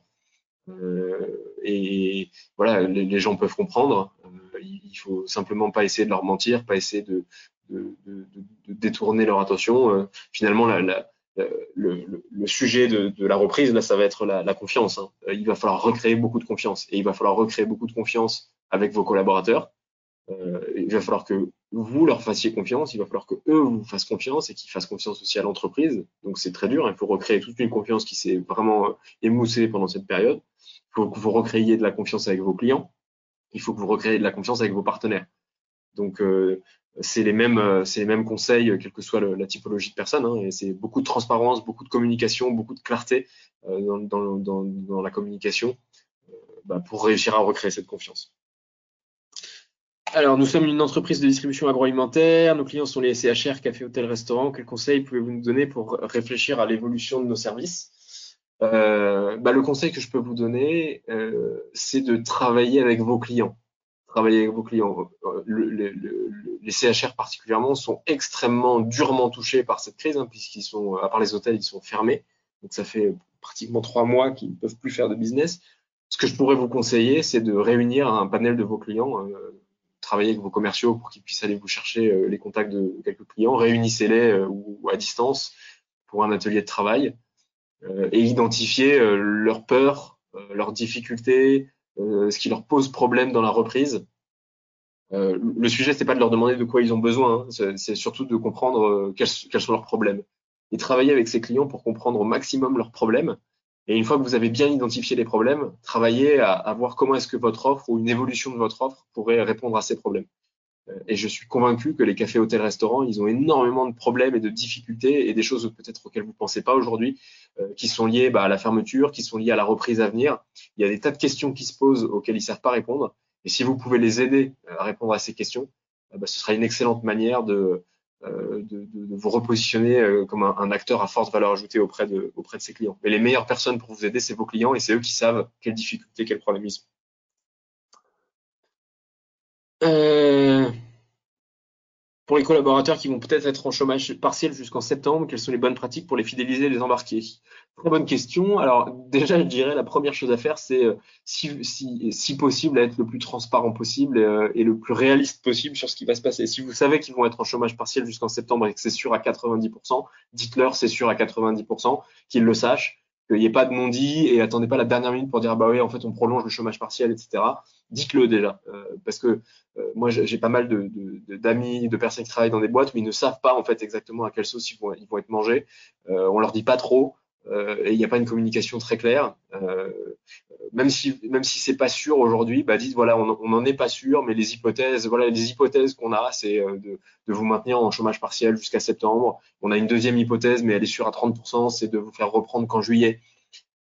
et 1.63 2.29
voilà, 2.55 2.81
les, 2.81 3.19
gens 3.19 3.35
peuvent 3.35 3.55
comprendre. 3.55 4.13
il 4.61 4.95
faut 4.95 5.27
simplement 5.27 5.69
pas 5.71 5.83
essayer 5.83 6.05
de 6.05 6.09
leur 6.09 6.23
mentir, 6.23 6.65
pas 6.65 6.77
essayer 6.77 7.03
de, 7.03 7.25
de, 7.69 7.95
détourner 8.67 9.25
leur 9.25 9.39
attention. 9.39 9.91
Euh, 9.91 10.09
finalement, 10.31 10.65
la, 10.67 11.09
le, 11.75 12.45
sujet 12.45 12.87
de, 12.87 13.25
la 13.25 13.35
reprise, 13.35 13.73
là, 13.73 13.81
ça 13.81 13.95
va 13.95 14.03
être 14.03 14.25
la, 14.25 14.53
confiance. 14.53 14.97
Hein. 14.97 15.09
Euh, 15.27 15.33
il 15.33 15.45
va 15.45 15.55
falloir 15.55 15.81
recréer 15.81 16.15
beaucoup 16.15 16.39
de 16.39 16.45
confiance 16.45 16.87
et 16.89 16.97
il 16.97 17.03
va 17.03 17.13
falloir 17.13 17.35
recréer 17.35 17.65
beaucoup 17.65 17.87
de 17.87 17.93
confiance 17.93 18.51
avec 18.69 18.93
vos 18.93 19.03
collaborateurs. 19.03 19.71
Euh, 20.29 20.59
il 20.75 20.91
va 20.91 20.99
falloir 20.99 21.23
que 21.23 21.49
vous 21.71 22.05
leur 22.05 22.21
fassiez 22.21 22.53
confiance, 22.53 22.93
il 22.93 22.97
va 22.97 23.05
falloir 23.05 23.25
que 23.25 23.35
eux 23.47 23.59
vous 23.59 23.83
fassent 23.83 24.05
confiance 24.05 24.49
et 24.49 24.53
qu'ils 24.53 24.69
fassent 24.69 24.85
confiance 24.85 25.21
aussi 25.21 25.39
à 25.39 25.41
l'entreprise. 25.41 26.05
Donc 26.23 26.37
c'est 26.37 26.51
très 26.51 26.67
dur, 26.67 26.85
hein. 26.85 26.91
il 26.93 26.97
faut 26.97 27.05
recréer 27.05 27.39
toute 27.39 27.59
une 27.59 27.69
confiance 27.69 28.03
qui 28.03 28.15
s'est 28.15 28.37
vraiment 28.37 28.97
émoussée 29.21 29.69
pendant 29.69 29.87
cette 29.87 30.05
période. 30.05 30.41
Il 30.59 30.93
faut 30.95 31.09
que 31.09 31.19
vous 31.19 31.31
recréiez 31.31 31.77
de 31.77 31.83
la 31.83 31.91
confiance 31.91 32.27
avec 32.27 32.41
vos 32.41 32.53
clients. 32.53 32.91
Il 33.53 33.61
faut 33.61 33.73
que 33.73 33.79
vous 33.79 33.87
recréiez 33.87 34.17
de 34.17 34.23
la 34.23 34.31
confiance 34.31 34.59
avec 34.59 34.73
vos 34.73 34.83
partenaires. 34.83 35.25
Donc 35.95 36.21
euh, 36.21 36.61
c'est 37.01 37.23
les 37.23 37.33
mêmes, 37.33 37.57
euh, 37.57 37.85
c'est 37.85 37.99
les 37.99 38.05
mêmes 38.05 38.25
conseils, 38.25 38.77
quelle 38.79 38.91
que 38.91 39.01
soit 39.01 39.21
la 39.21 39.47
typologie 39.47 39.89
de 39.89 39.95
personne. 39.95 40.25
Hein, 40.25 40.35
et 40.37 40.51
c'est 40.51 40.73
beaucoup 40.73 41.01
de 41.01 41.05
transparence, 41.05 41.65
beaucoup 41.65 41.83
de 41.83 41.89
communication, 41.89 42.51
beaucoup 42.51 42.75
de 42.75 42.79
clarté 42.79 43.27
euh, 43.67 43.79
dans, 43.81 43.97
dans, 43.97 44.35
dans, 44.37 44.63
dans, 44.63 45.01
la 45.01 45.11
communication 45.11 45.77
euh, 46.29 46.33
bah, 46.65 46.79
pour 46.79 47.05
réussir 47.05 47.35
à 47.35 47.39
recréer 47.39 47.71
cette 47.71 47.87
confiance. 47.87 48.33
Alors, 50.13 50.37
nous 50.37 50.45
sommes 50.45 50.65
une 50.65 50.81
entreprise 50.81 51.19
de 51.19 51.27
distribution 51.27 51.67
agroalimentaire. 51.67 52.55
Nos 52.55 52.63
clients 52.63 52.85
sont 52.85 53.01
les 53.01 53.13
CHR, 53.13 53.59
café, 53.61 53.83
hôtel, 53.83 54.05
restaurant. 54.05 54.51
Quels 54.51 54.65
conseils 54.65 55.01
pouvez-vous 55.01 55.31
nous 55.31 55.41
donner 55.41 55.67
pour 55.67 55.99
réfléchir 56.01 56.59
à 56.59 56.65
l'évolution 56.65 57.21
de 57.21 57.27
nos 57.27 57.35
services? 57.35 57.91
Euh, 58.61 59.37
bah, 59.37 59.51
Le 59.51 59.61
conseil 59.61 59.91
que 59.91 59.99
je 59.99 60.09
peux 60.09 60.17
vous 60.17 60.33
donner, 60.33 61.03
euh, 61.09 61.59
c'est 61.73 62.01
de 62.01 62.17
travailler 62.17 62.81
avec 62.81 63.01
vos 63.01 63.19
clients 63.19 63.57
travailler 64.07 64.39
avec 64.39 64.51
vos 64.51 64.63
clients. 64.63 65.09
Euh, 65.25 65.43
le, 65.45 65.69
le, 65.69 65.89
le, 65.89 66.59
les 66.61 66.71
CHR 66.71 67.15
particulièrement 67.15 67.75
sont 67.75 68.01
extrêmement 68.07 68.79
durement 68.79 69.29
touchés 69.29 69.63
par 69.63 69.79
cette 69.79 69.97
crise, 69.97 70.17
hein, 70.17 70.25
puisqu'ils 70.25 70.63
sont, 70.63 70.95
à 70.95 71.09
part 71.09 71.19
les 71.19 71.33
hôtels, 71.33 71.55
ils 71.55 71.63
sont 71.63 71.81
fermés. 71.81 72.23
Donc 72.61 72.73
ça 72.73 72.83
fait 72.83 73.13
pratiquement 73.41 73.81
trois 73.81 74.05
mois 74.05 74.31
qu'ils 74.31 74.49
ne 74.51 74.55
peuvent 74.55 74.77
plus 74.77 74.91
faire 74.91 75.09
de 75.09 75.15
business. 75.15 75.59
Ce 76.09 76.17
que 76.17 76.25
je 76.25 76.35
pourrais 76.35 76.55
vous 76.55 76.69
conseiller, 76.69 77.21
c'est 77.21 77.41
de 77.41 77.53
réunir 77.53 78.07
un 78.07 78.27
panel 78.27 78.55
de 78.57 78.63
vos 78.63 78.77
clients, 78.77 79.27
euh, 79.27 79.61
travaillez 80.01 80.31
avec 80.31 80.41
vos 80.41 80.49
commerciaux 80.49 80.95
pour 80.95 81.09
qu'ils 81.09 81.21
puissent 81.21 81.43
aller 81.43 81.55
vous 81.55 81.67
chercher 81.67 82.27
les 82.29 82.37
contacts 82.37 82.71
de 82.71 83.01
quelques 83.03 83.27
clients, 83.27 83.55
réunissez-les 83.55 84.45
ou 84.47 84.89
à 84.89 84.95
distance 84.95 85.53
pour 86.07 86.23
un 86.23 86.31
atelier 86.31 86.61
de 86.61 86.65
travail 86.65 87.13
et 88.13 88.19
identifiez 88.21 88.99
leurs 88.99 89.65
peurs, 89.65 90.17
leurs 90.53 90.71
difficultés, 90.71 91.69
ce 91.97 92.37
qui 92.37 92.49
leur 92.49 92.63
pose 92.63 92.89
problème 92.91 93.31
dans 93.31 93.41
la 93.41 93.49
reprise. 93.49 94.05
le 95.11 95.69
sujet, 95.69 95.93
c'est 95.93 96.05
pas 96.05 96.15
de 96.15 96.19
leur 96.19 96.29
demander 96.29 96.55
de 96.55 96.63
quoi 96.63 96.81
ils 96.81 96.93
ont 96.93 96.99
besoin, 96.99 97.47
hein. 97.49 97.75
c'est 97.77 97.95
surtout 97.95 98.25
de 98.25 98.35
comprendre 98.35 99.13
quels, 99.15 99.27
quels, 99.51 99.61
sont 99.61 99.73
leurs 99.73 99.85
problèmes. 99.85 100.21
Et 100.71 100.77
travailler 100.77 101.11
avec 101.11 101.27
ces 101.27 101.41
clients 101.41 101.67
pour 101.67 101.83
comprendre 101.83 102.19
au 102.19 102.25
maximum 102.25 102.77
leurs 102.77 102.91
problèmes 102.91 103.37
et 103.87 103.95
une 103.95 104.03
fois 104.03 104.17
que 104.17 104.23
vous 104.23 104.35
avez 104.35 104.49
bien 104.49 104.67
identifié 104.67 105.15
les 105.15 105.23
problèmes, 105.23 105.71
travaillez 105.81 106.39
à, 106.39 106.73
voir 106.73 106.95
comment 106.95 107.15
est-ce 107.15 107.27
que 107.27 107.37
votre 107.37 107.65
offre 107.65 107.89
ou 107.89 107.99
une 107.99 108.09
évolution 108.09 108.51
de 108.51 108.57
votre 108.57 108.81
offre 108.81 109.07
pourrait 109.13 109.41
répondre 109.43 109.77
à 109.77 109.81
ces 109.81 109.97
problèmes. 109.97 110.25
Euh, 110.89 110.99
et 111.07 111.15
je 111.15 111.27
suis 111.27 111.47
convaincu 111.47 111.95
que 111.95 112.03
les 112.03 112.15
cafés, 112.15 112.39
hôtels, 112.39 112.61
restaurants, 112.61 113.03
ils 113.03 113.21
ont 113.21 113.27
énormément 113.27 113.87
de 113.87 113.95
problèmes 113.95 114.35
et 114.35 114.39
de 114.39 114.49
difficultés 114.49 115.29
et 115.29 115.33
des 115.33 115.43
choses 115.43 115.73
peut-être 115.75 116.05
auxquelles 116.05 116.23
vous 116.23 116.29
ne 116.29 116.33
pensez 116.33 116.61
pas 116.61 116.75
aujourd'hui, 116.75 117.19
euh, 117.59 117.67
qui 117.75 117.87
sont 117.87 118.05
liées 118.05 118.29
bah, 118.29 118.43
à 118.43 118.47
la 118.47 118.57
fermeture, 118.57 119.11
qui 119.11 119.23
sont 119.23 119.37
liées 119.37 119.51
à 119.51 119.55
la 119.55 119.65
reprise 119.65 120.01
à 120.01 120.09
venir. 120.09 120.39
Il 120.77 120.83
y 120.83 120.85
a 120.85 120.89
des 120.89 120.99
tas 120.99 121.11
de 121.11 121.17
questions 121.17 121.53
qui 121.53 121.65
se 121.65 121.77
posent 121.77 122.03
auxquelles 122.03 122.35
ils 122.35 122.39
ne 122.39 122.43
savent 122.43 122.61
pas 122.61 122.71
répondre. 122.71 123.15
Et 123.45 123.49
si 123.49 123.63
vous 123.63 123.77
pouvez 123.77 123.99
les 123.99 124.21
aider 124.21 124.53
à 124.67 124.83
répondre 124.83 125.13
à 125.13 125.19
ces 125.19 125.33
questions, 125.33 125.69
bah, 126.15 126.27
ce 126.27 126.39
sera 126.39 126.53
une 126.53 126.63
excellente 126.63 127.03
manière 127.03 127.43
de, 127.43 127.83
euh, 128.23 128.63
vous 129.11 129.29
repositionner 129.29 129.99
euh, 129.99 130.25
comme 130.25 130.41
un, 130.43 130.71
acteur 130.71 131.03
à 131.03 131.07
forte 131.07 131.31
valeur 131.31 131.51
ajoutée 131.51 131.79
auprès 131.79 132.07
de, 132.07 132.31
auprès 132.35 132.57
de 132.57 132.63
ses 132.63 132.73
clients. 132.73 132.97
Mais 133.03 133.09
les 133.09 133.19
meilleures 133.19 133.45
personnes 133.45 133.77
pour 133.77 133.93
vous 133.93 134.05
aider, 134.05 134.19
c'est 134.19 134.33
vos 134.33 134.45
clients 134.45 134.73
et 134.73 134.79
c'est 134.79 134.93
eux 134.93 134.99
qui 134.99 135.11
savent 135.11 135.47
quelles 135.61 135.75
difficultés, 135.75 136.25
quels 136.25 136.39
problèmes 136.39 136.65
ils 136.65 136.79
ont. 136.79 136.83
Pour 142.27 142.37
les 142.37 142.43
collaborateurs 142.43 142.97
qui 142.97 143.07
vont 143.07 143.19
peut-être 143.19 143.47
être 143.47 143.65
en 143.67 143.71
chômage 143.71 144.13
partiel 144.19 144.51
jusqu'en 144.51 144.81
septembre, 144.81 145.27
quelles 145.27 145.39
sont 145.39 145.51
les 145.51 145.57
bonnes 145.57 145.75
pratiques 145.75 146.07
pour 146.07 146.17
les 146.17 146.25
fidéliser 146.25 146.65
et 146.65 146.69
les 146.69 146.81
embarquer? 146.81 147.21
Très 147.77 147.89
bonne 147.89 148.05
question. 148.05 148.59
Alors 148.59 148.91
déjà, 149.07 149.39
je 149.39 149.43
dirais 149.43 149.75
la 149.75 149.85
première 149.85 150.13
chose 150.13 150.29
à 150.31 150.35
faire, 150.35 150.57
c'est 150.57 150.83
euh, 150.83 150.95
si, 151.23 151.63
si, 151.63 152.11
si, 152.11 152.35
possible, 152.35 152.79
être 152.79 152.97
le 152.97 153.05
plus 153.05 153.19
transparent 153.19 153.71
possible 153.71 154.17
euh, 154.17 154.51
et, 154.55 154.65
le 154.65 154.77
plus 154.77 154.93
réaliste 154.93 155.41
possible 155.41 155.77
sur 155.77 155.89
ce 155.89 155.95
qui 155.95 156.03
va 156.03 156.15
se 156.15 156.21
passer. 156.21 156.47
Si 156.47 156.59
vous 156.59 156.73
savez 156.73 156.99
qu'ils 156.99 157.15
vont 157.15 157.25
être 157.25 157.39
en 157.39 157.45
chômage 157.45 157.77
partiel 157.77 158.05
jusqu'en 158.05 158.27
septembre 158.27 158.67
et 158.67 158.73
que 158.73 158.81
c'est 158.81 158.89
sûr 158.89 159.13
à 159.13 159.19
90%, 159.19 160.03
dites-leur 160.33 160.75
c'est 160.75 160.89
sûr 160.89 161.07
à 161.07 161.15
90%, 161.15 162.01
qu'ils 162.27 162.43
le 162.43 162.53
sachent 162.53 163.01
qu'il 163.27 163.37
n'y 163.37 163.45
ait 163.45 163.51
pas 163.51 163.65
de 163.65 163.73
non-dit 163.73 164.27
et 164.27 164.41
attendez 164.41 164.67
pas 164.67 164.77
la 164.77 164.85
dernière 164.85 165.11
minute 165.11 165.29
pour 165.29 165.39
dire 165.39 165.51
ah 165.51 165.55
bah 165.55 165.67
oui 165.69 165.81
en 165.81 165.89
fait 165.89 166.05
on 166.05 166.11
prolonge 166.11 166.43
le 166.43 166.49
chômage 166.49 166.79
partiel 166.79 167.11
etc. 167.11 167.43
Dites-le 167.91 168.27
déjà 168.27 168.61
euh, 168.67 168.83
parce 169.05 169.19
que 169.19 169.41
euh, 169.77 169.91
moi 169.95 170.09
j'ai 170.09 170.37
pas 170.37 170.49
mal 170.49 170.67
d'amis, 171.27 171.89
de, 171.89 171.97
personnes 171.97 172.23
qui 172.23 172.29
travaillent 172.29 172.51
dans 172.51 172.61
des 172.61 172.67
boîtes 172.67 172.93
mais 172.93 173.01
ils 173.01 173.05
ne 173.05 173.11
savent 173.11 173.39
pas 173.41 173.53
en 173.53 173.63
fait 173.63 173.83
exactement 173.83 174.23
à 174.23 174.31
quelle 174.31 174.45
sauce 174.45 174.71
ils 174.71 174.77
vont, 174.79 174.93
ils 174.93 175.07
vont 175.07 175.17
être 175.17 175.29
mangés. 175.29 175.65
Euh, 176.09 176.29
on 176.29 176.39
leur 176.39 176.51
dit 176.51 176.63
pas 176.63 176.77
trop. 176.77 177.15
Euh, 177.51 177.77
et 177.83 177.93
il 177.93 177.97
n'y 177.97 178.05
a 178.05 178.07
pas 178.07 178.17
une 178.17 178.25
communication 178.25 178.77
très 178.77 178.97
claire. 178.97 179.35
Euh, 179.53 179.89
même 180.73 180.89
si 180.89 181.19
même 181.29 181.43
si 181.43 181.59
c'est 181.59 181.77
pas 181.77 181.87
sûr 181.87 182.19
aujourd'hui, 182.19 182.63
bah 182.63 182.77
dites 182.77 182.93
voilà, 182.93 183.17
on 183.17 183.47
n'en 183.47 183.65
est 183.65 183.73
pas 183.73 183.89
sûr, 183.89 184.23
mais 184.23 184.33
les 184.33 184.53
hypothèses, 184.53 185.07
voilà, 185.07 185.29
les 185.29 185.51
hypothèses 185.51 185.93
qu'on 185.93 186.11
a, 186.11 186.31
c'est 186.31 186.59
euh, 186.59 186.77
de, 186.77 186.99
vous 187.27 187.45
maintenir 187.45 187.79
en 187.81 187.91
chômage 187.91 188.19
partiel 188.19 188.57
jusqu'à 188.57 188.79
septembre. 188.79 189.39
On 189.61 189.71
a 189.71 189.77
une 189.77 189.87
deuxième 189.87 190.17
hypothèse, 190.17 190.63
mais 190.63 190.73
elle 190.73 190.83
est 190.83 190.87
sûre 190.87 191.07
à 191.07 191.11
30%, 191.11 191.69
c'est 191.69 191.87
de 191.87 191.97
vous 191.97 192.11
faire 192.11 192.31
reprendre 192.31 192.67
qu'en 192.67 192.81
juillet. 192.81 193.21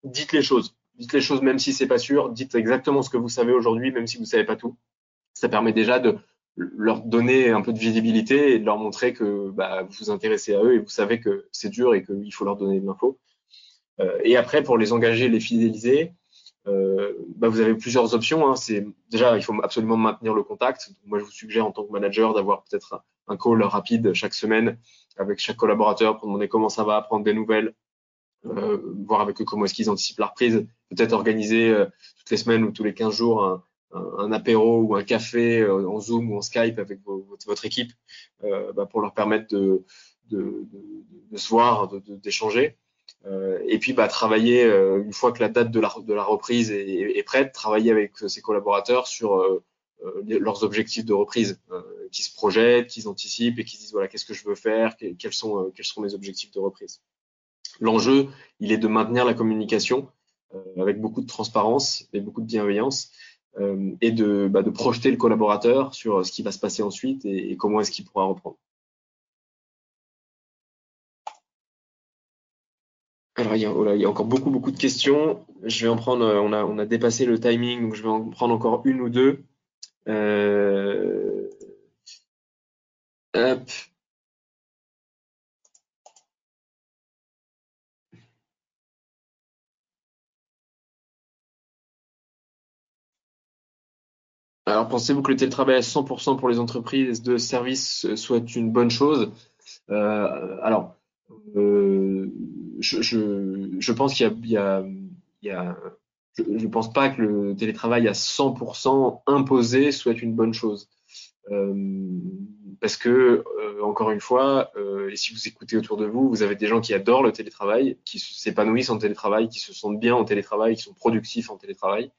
Dites 0.05 0.33
les 0.33 0.43
choses, 0.43 0.77
dites 0.95 1.13
les 1.13 1.21
choses 1.21 1.43
même 1.43 1.59
si 1.59 1.73
c'est 1.73 1.87
pas 1.87 1.99
sûr, 1.99 2.31
dites 2.31 2.55
exactement 2.55 3.03
ce 3.03 3.11
que 3.11 3.19
vous 3.19 3.29
savez 3.29 3.53
aujourd'hui, 3.53 3.93
même 3.93 4.07
si 4.07 4.17
vous 4.17 4.25
savez 4.25 4.45
pas 4.45 4.57
tout. 4.57 4.77
Ça 5.35 5.49
permet 5.49 5.73
déjà 5.73 5.99
de 5.99 6.19
leur 6.57 7.03
donner 7.03 7.51
un 7.51 7.63
peu 7.63 7.73
de 7.73 7.79
visibilité 7.79 8.55
et 8.55 8.59
de 8.59 8.65
leur 8.65 8.79
montrer 8.79 9.13
que 9.13 9.51
bah, 9.51 9.83
vous 9.83 9.95
vous 10.01 10.11
intéressez 10.11 10.55
à 10.55 10.63
eux 10.63 10.75
et 10.75 10.79
vous 10.79 10.89
savez 10.89 11.21
que 11.21 11.47
c'est 11.53 11.71
dur 11.71 11.95
et 11.95 12.03
qu'il 12.05 12.33
faut 12.33 12.45
leur 12.45 12.57
donner 12.57 12.81
de 12.81 12.87
l'info. 12.87 13.19
Euh, 14.01 14.19
et 14.25 14.37
après, 14.37 14.63
pour 14.63 14.79
les 14.79 14.93
engager, 14.93 15.29
les 15.29 15.41
fidéliser, 15.41 16.13
euh, 16.67 17.13
bah, 17.37 17.49
vous 17.49 17.61
avez 17.61 17.75
plusieurs 17.75 18.15
options. 18.15 18.49
Hein. 18.49 18.57
C'est 18.57 18.87
déjà, 19.11 19.37
il 19.37 19.43
faut 19.43 19.55
absolument 19.63 19.97
maintenir 19.97 20.35
le 20.35 20.43
contact. 20.43 20.91
moi, 21.07 21.19
je 21.19 21.25
vous 21.25 21.31
suggère 21.31 21.67
en 21.67 21.73
tant 21.73 21.85
que 21.85 21.93
manager 21.93 22.35
d'avoir 22.35 22.65
peut-être 22.65 23.03
un 23.29 23.37
call 23.37 23.63
rapide 23.63 24.13
chaque 24.13 24.35
semaine 24.35 24.79
avec 25.17 25.39
chaque 25.39 25.57
collaborateur 25.57 26.19
pour 26.19 26.27
demander 26.29 26.49
comment 26.49 26.69
ça 26.69 26.85
va, 26.85 27.01
prendre 27.03 27.25
des 27.25 27.35
nouvelles, 27.35 27.75
euh, 28.47 28.79
voir 29.07 29.21
avec 29.21 29.41
eux 29.41 29.45
comment 29.45 29.65
est-ce 29.65 29.75
qu'ils 29.75 29.91
anticipent 29.91 30.19
la 30.19 30.27
reprise. 30.27 30.67
Peut-être 30.91 31.13
organiser 31.13 31.69
euh, 31.69 31.87
toutes 32.19 32.31
les 32.31 32.37
semaines 32.37 32.65
ou 32.65 32.73
tous 32.73 32.85
les 32.85 32.95
15 32.95 33.15
jours 33.15 33.45
un, 33.45 33.63
un, 33.93 34.33
apéro 34.33 34.81
ou 34.83 34.95
un 34.95 35.05
café 35.05 35.61
euh, 35.61 35.89
en 35.89 36.01
Zoom 36.01 36.33
ou 36.33 36.39
en 36.39 36.43
Skype 36.43 36.79
avec 36.79 37.01
votre, 37.47 37.65
équipe 37.65 37.93
bah, 38.75 38.87
pour 38.87 39.01
leur 39.01 39.13
permettre 39.13 39.49
de, 39.55 39.85
de, 40.31 40.39
de, 40.39 40.83
de 41.33 41.37
se 41.37 41.49
voir, 41.49 41.91
d'échanger. 42.07 42.79
Euh, 43.27 43.59
et 43.67 43.79
puis 43.79 43.93
bah, 43.93 44.09
travailler 44.09 44.65
euh, 44.65 45.03
une 45.03 45.13
fois 45.13 45.33
que 45.33 45.41
la 45.41 45.49
date 45.49 45.71
de 45.71 45.81
la, 45.81 46.23
reprise 46.23 46.71
est, 46.71 47.23
prête, 47.25 47.53
travailler 47.53 47.91
avec 47.91 48.17
ses 48.17 48.41
collaborateurs 48.41 49.07
sur 49.07 49.37
euh, 49.37 49.63
leurs 50.27 50.63
objectifs 50.63 51.05
de 51.05 51.13
reprise, 51.13 51.61
qui 52.11 52.23
se 52.23 52.35
projettent, 52.35 52.89
qui 52.89 53.07
anticipent 53.07 53.59
et 53.59 53.65
qui 53.65 53.77
se 53.77 53.83
disent 53.83 53.93
voilà 53.93 54.09
qu'est-ce 54.09 54.25
que 54.25 54.35
je 54.35 54.47
veux 54.47 54.55
faire, 54.55 54.97
quels 54.97 55.35
sont 55.35 55.73
mes 55.99 56.15
objectifs 56.15 56.51
de 56.53 56.59
reprise. 56.59 57.03
L'enjeu, 57.81 58.29
il 58.61 58.73
est 58.73 58.79
de 58.79 58.89
maintenir 58.89 59.27
la 59.27 59.35
communication 59.35 60.09
avec 60.79 61.01
beaucoup 61.01 61.21
de 61.21 61.27
transparence 61.27 62.09
et 62.15 62.21
beaucoup 62.21 62.41
de 62.41 62.47
bienveillance 62.47 63.13
et 64.01 64.11
de, 64.11 64.49
bah, 64.51 64.63
de 64.63 64.71
projeter 64.71 65.11
le 65.11 65.19
collaborateur 65.19 65.95
sur 65.95 66.25
ce 66.25 66.33
qui 66.33 66.43
va 66.43 66.51
se 66.51 66.59
passer 66.59 66.83
ensuite 66.83 67.27
et, 67.27 67.53
et 67.53 67.57
comment 67.59 67.81
est-ce 67.81 67.91
qu'il 67.91 68.07
pourra 68.07 68.25
reprendre. 68.25 68.57
Alors, 73.51 73.57
il 73.57 73.63
y, 73.63 73.67
a, 73.67 73.73
oh 73.73 73.95
il 73.95 74.01
y, 74.01 74.05
a, 74.05 74.09
encore 74.09 74.27
beaucoup, 74.27 74.51
beaucoup 74.51 74.71
de 74.71 74.79
questions. 74.79 75.45
Je 75.65 75.85
vais 75.85 75.89
en 75.91 75.97
prendre, 75.97 76.25
euh, 76.25 76.41
on 76.41 76.79
a, 76.79 76.87
dépassé 76.87 77.27
le 77.27 77.41
timing, 77.41 77.83
donc 77.83 77.95
je 77.97 78.03
vais 78.03 78.09
en 78.09 78.31
prendre 78.31 78.55
encore 78.55 78.83
une 78.85 79.01
ou 79.01 79.09
deux. 79.11 79.45
Euh. 80.09 81.49
Alors, 94.67 94.89
pensez-vous 94.89 95.23
que 95.23 95.33
le 95.33 95.37
télétravail 95.37 95.77
à 95.77 95.83
100% 95.83 96.37
pour 96.39 96.49
les 96.49 96.59
entreprises 96.61 97.23
de 97.23 97.37
services 97.37 98.15
soit 98.15 98.55
une 98.55 98.71
bonne 98.71 98.91
chose? 98.91 99.33
Euh, 99.91 100.59
Alors, 100.63 101.00
euh, 101.57 102.31
je, 102.79 103.93
pense 103.93 104.15
qu'il 104.15 104.27
y 104.47 104.57
a, 104.57 104.85
je 106.37 106.43
ne 106.43 106.69
pense 106.69 106.93
pas 106.93 107.11
que 107.11 107.23
le 107.23 107.57
télétravail 107.57 108.09
à 108.09 108.13
100% 108.13 109.23
imposé 109.27 109.93
soit 109.93 110.21
une 110.21 110.35
bonne 110.35 110.55
chose. 110.55 110.89
Euh, 111.51 111.75
parce 112.81 112.97
que, 112.97 113.45
euh, 113.61 113.83
encore 113.83 114.11
une 114.11 114.21
fois, 114.21 114.73
et 115.11 115.17
si 115.17 115.33
vous 115.33 115.49
écoutez 115.49 115.77
autour 115.77 115.97
de 115.97 116.07
vous, 116.07 116.29
vous 116.29 116.43
avez 116.43 116.57
des 116.57 116.67
gens 116.67 116.81
qui 116.81 116.95
adorent 116.95 117.23
le 117.23 117.33
télétravail, 117.33 117.99
qui 118.05 118.19
s'épanouissent 118.19 118.91
en 118.91 118.99
télétravail, 118.99 119.49
qui 119.49 119.59
se 119.59 119.75
sentent 119.75 120.01
bien 120.01 120.15
en 120.15 120.25
télétravail, 120.25 120.77
qui 120.77 120.83
sont 120.83 120.95
productifs 120.95 121.51
en 121.51 121.57
télétravail. 121.57 122.11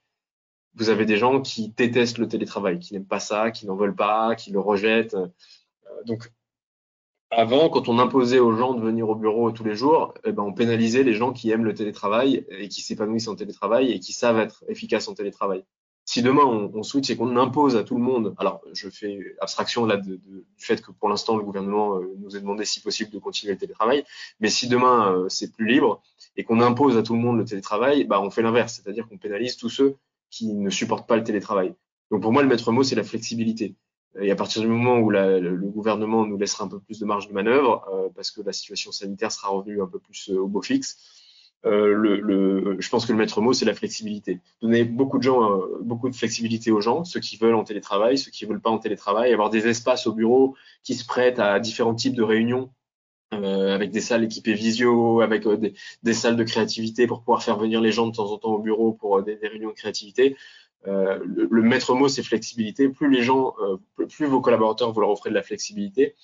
Vous 0.75 0.89
avez 0.89 1.05
des 1.05 1.17
gens 1.17 1.41
qui 1.41 1.69
détestent 1.69 2.17
le 2.17 2.27
télétravail, 2.27 2.79
qui 2.79 2.93
n'aiment 2.93 3.05
pas 3.05 3.19
ça, 3.19 3.51
qui 3.51 3.65
n'en 3.65 3.75
veulent 3.75 3.95
pas, 3.95 4.35
qui 4.35 4.51
le 4.51 4.59
rejettent. 4.59 5.17
donc, 6.05 6.31
avant, 7.31 7.69
quand 7.69 7.87
on 7.87 7.97
imposait 7.97 8.39
aux 8.39 8.55
gens 8.55 8.73
de 8.73 8.81
venir 8.81 9.07
au 9.09 9.15
bureau 9.15 9.51
tous 9.51 9.63
les 9.63 9.75
jours, 9.75 10.13
eh 10.25 10.33
ben, 10.33 10.43
on 10.43 10.53
pénalisait 10.53 11.03
les 11.03 11.13
gens 11.13 11.31
qui 11.31 11.49
aiment 11.49 11.63
le 11.63 11.73
télétravail 11.73 12.45
et 12.49 12.67
qui 12.67 12.81
s'épanouissent 12.81 13.29
en 13.29 13.35
télétravail 13.35 13.91
et 13.91 13.99
qui 13.99 14.11
savent 14.11 14.37
être 14.39 14.65
efficaces 14.67 15.07
en 15.07 15.13
télétravail. 15.13 15.63
Si 16.03 16.21
demain 16.21 16.43
on, 16.43 16.83
switch 16.83 17.09
et 17.09 17.15
qu'on 17.15 17.37
impose 17.37 17.77
à 17.77 17.83
tout 17.83 17.95
le 17.95 18.01
monde, 18.01 18.35
alors 18.37 18.61
je 18.73 18.89
fais 18.89 19.17
abstraction 19.39 19.85
là 19.85 19.95
du 19.95 20.19
fait 20.57 20.81
que 20.81 20.91
pour 20.91 21.07
l'instant 21.07 21.37
le 21.37 21.43
gouvernement 21.43 21.99
euh, 21.99 22.15
nous 22.19 22.35
a 22.35 22.39
demandé 22.39 22.65
si 22.65 22.81
possible 22.81 23.11
de 23.11 23.19
continuer 23.19 23.53
le 23.53 23.59
télétravail, 23.59 24.03
mais 24.41 24.49
si 24.49 24.67
demain 24.67 25.13
euh, 25.13 25.29
c'est 25.29 25.53
plus 25.53 25.65
libre 25.65 26.01
et 26.35 26.43
qu'on 26.43 26.59
impose 26.59 26.97
à 26.97 27.03
tout 27.03 27.13
le 27.13 27.19
monde 27.19 27.37
le 27.37 27.45
télétravail, 27.45 28.03
bah 28.05 28.19
on 28.19 28.29
fait 28.29 28.41
l'inverse, 28.41 28.81
c'est-à-dire 28.83 29.07
qu'on 29.07 29.17
pénalise 29.17 29.55
tous 29.55 29.69
ceux 29.69 29.95
qui 30.29 30.53
ne 30.53 30.69
supportent 30.69 31.07
pas 31.07 31.15
le 31.15 31.23
télétravail. 31.23 31.75
Donc 32.09 32.23
pour 32.23 32.33
moi 32.33 32.41
le 32.41 32.49
maître 32.49 32.71
mot 32.71 32.83
c'est 32.83 32.95
la 32.95 33.03
flexibilité. 33.03 33.75
Et 34.19 34.31
à 34.31 34.35
partir 34.35 34.61
du 34.61 34.67
moment 34.67 34.97
où 34.99 35.09
la, 35.09 35.39
le, 35.39 35.55
gouvernement 35.55 36.25
nous 36.25 36.37
laissera 36.37 36.65
un 36.65 36.67
peu 36.67 36.79
plus 36.79 36.99
de 36.99 37.05
marge 37.05 37.29
de 37.29 37.33
manœuvre, 37.33 37.85
euh, 37.93 38.09
parce 38.15 38.31
que 38.31 38.41
la 38.41 38.51
situation 38.51 38.91
sanitaire 38.91 39.31
sera 39.31 39.49
revenue 39.49 39.81
un 39.81 39.87
peu 39.87 39.99
plus 39.99 40.29
euh, 40.29 40.39
au 40.39 40.47
beau 40.47 40.61
fixe, 40.61 40.97
euh, 41.65 41.93
le, 41.93 42.19
le, 42.19 42.77
je 42.79 42.89
pense 42.89 43.05
que 43.05 43.11
le 43.11 43.17
maître 43.19 43.39
mot, 43.39 43.53
c'est 43.53 43.65
la 43.65 43.73
flexibilité. 43.75 44.39
Donner 44.61 44.83
beaucoup 44.83 45.17
de 45.17 45.23
gens, 45.23 45.43
euh, 45.43 45.77
beaucoup 45.81 46.09
de 46.09 46.15
flexibilité 46.15 46.71
aux 46.71 46.81
gens, 46.81 47.03
ceux 47.03 47.19
qui 47.19 47.37
veulent 47.37 47.55
en 47.55 47.63
télétravail, 47.63 48.17
ceux 48.17 48.31
qui 48.31 48.45
veulent 48.45 48.61
pas 48.61 48.71
en 48.71 48.79
télétravail, 48.79 49.31
avoir 49.31 49.49
des 49.51 49.67
espaces 49.67 50.07
au 50.07 50.13
bureau 50.13 50.55
qui 50.83 50.95
se 50.95 51.05
prêtent 51.05 51.39
à 51.39 51.59
différents 51.59 51.93
types 51.93 52.15
de 52.15 52.23
réunions, 52.23 52.71
euh, 53.33 53.75
avec 53.75 53.91
des 53.91 54.01
salles 54.01 54.23
équipées 54.23 54.53
visio, 54.53 55.21
avec 55.21 55.47
des, 55.47 55.73
des, 56.01 56.13
salles 56.13 56.35
de 56.35 56.43
créativité 56.43 57.05
pour 57.05 57.19
pouvoir 57.19 57.43
faire 57.43 57.57
venir 57.57 57.79
les 57.79 57.91
gens 57.91 58.07
de 58.07 58.15
temps 58.15 58.31
en 58.31 58.37
temps 58.37 58.53
au 58.53 58.59
bureau 58.59 58.93
pour 58.93 59.21
des 59.21 59.35
réunions 59.35 59.69
de 59.69 59.75
créativité. 59.75 60.35
Le, 60.85 61.61
maître 61.61 61.93
mot, 61.93 62.07
c'est 62.07 62.23
flexibilité. 62.23 62.89
Plus 62.89 63.09
les 63.09 63.21
gens, 63.23 63.53
plus 64.09 64.25
vos 64.25 64.41
collaborateurs 64.41 64.91
vous 64.91 65.01
leur 65.01 65.09
offrez 65.09 65.29
de 65.29 65.35
la 65.35 65.43
flexibilité, 65.43 66.15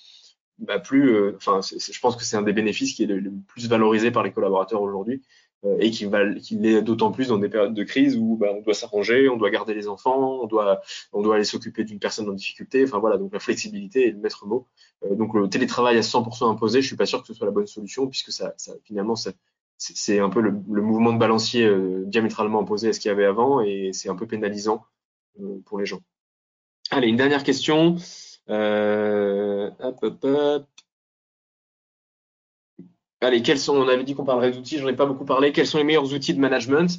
bah 0.58 0.80
plus, 0.80 1.34
enfin, 1.36 1.60
je 1.62 2.00
pense 2.00 2.16
que 2.16 2.24
c'est 2.24 2.36
un 2.36 2.42
des 2.42 2.52
bénéfices 2.52 2.94
qui 2.94 3.04
est 3.04 3.06
le, 3.06 3.32
plus 3.46 3.68
valorisé 3.68 4.10
par 4.10 4.22
les 4.22 4.32
collaborateurs 4.32 4.82
aujourd'hui. 4.82 5.22
Euh, 5.64 5.76
et 5.80 5.90
qui, 5.90 6.08
qui 6.40 6.54
l'est 6.56 6.82
d'autant 6.82 7.10
plus 7.10 7.28
dans 7.28 7.38
des 7.38 7.48
périodes 7.48 7.74
de 7.74 7.82
crise 7.82 8.16
où 8.16 8.36
bah, 8.36 8.46
on 8.56 8.60
doit 8.60 8.74
s'arranger, 8.74 9.28
on 9.28 9.36
doit 9.36 9.50
garder 9.50 9.74
les 9.74 9.88
enfants, 9.88 10.38
on 10.42 10.46
doit, 10.46 10.80
on 11.12 11.20
doit 11.20 11.34
aller 11.34 11.44
s'occuper 11.44 11.82
d'une 11.82 11.98
personne 11.98 12.28
en 12.28 12.32
difficulté. 12.32 12.84
Enfin 12.84 12.98
voilà, 12.98 13.18
donc 13.18 13.32
la 13.32 13.40
flexibilité 13.40 14.06
est 14.06 14.12
le 14.12 14.18
maître 14.18 14.46
mot. 14.46 14.68
Euh, 15.04 15.16
donc 15.16 15.34
le 15.34 15.48
télétravail 15.48 15.98
à 15.98 16.02
100% 16.02 16.48
imposé, 16.48 16.80
je 16.80 16.86
suis 16.86 16.96
pas 16.96 17.06
sûr 17.06 17.22
que 17.22 17.26
ce 17.26 17.34
soit 17.34 17.46
la 17.46 17.52
bonne 17.52 17.66
solution 17.66 18.06
puisque 18.06 18.30
ça, 18.30 18.54
ça 18.56 18.74
finalement 18.84 19.16
ça, 19.16 19.32
c'est 19.78 20.18
un 20.18 20.28
peu 20.28 20.40
le, 20.40 20.50
mouvement 20.82 21.12
de 21.12 21.18
balancier 21.18 21.64
euh, 21.64 22.02
diamétralement 22.06 22.60
opposé 22.60 22.88
à 22.88 22.92
ce 22.92 23.00
qu'il 23.00 23.08
y 23.08 23.12
avait 23.12 23.24
avant 23.24 23.60
et 23.60 23.90
c'est 23.92 24.08
un 24.08 24.16
peu 24.16 24.26
pénalisant 24.26 24.84
pour 25.66 25.78
les 25.78 25.86
gens. 25.86 26.00
Allez, 26.90 27.08
une 27.08 27.16
dernière 27.16 27.44
question. 27.44 27.96
Euh, 28.50 29.70
hop, 29.78 29.98
hop, 30.02 30.24
hop. 30.24 30.66
Allez, 33.20 33.42
quels 33.42 33.58
sont, 33.58 33.76
on 33.76 33.88
avait 33.88 34.04
dit 34.04 34.14
qu'on 34.14 34.24
parlerait 34.24 34.52
d'outils, 34.52 34.78
j'en 34.78 34.88
ai 34.88 34.96
pas 34.96 35.06
beaucoup 35.06 35.24
parlé. 35.24 35.52
Quels 35.52 35.66
sont 35.66 35.78
les 35.78 35.84
meilleurs 35.84 36.12
outils 36.12 36.34
de 36.34 36.40
management? 36.40 36.98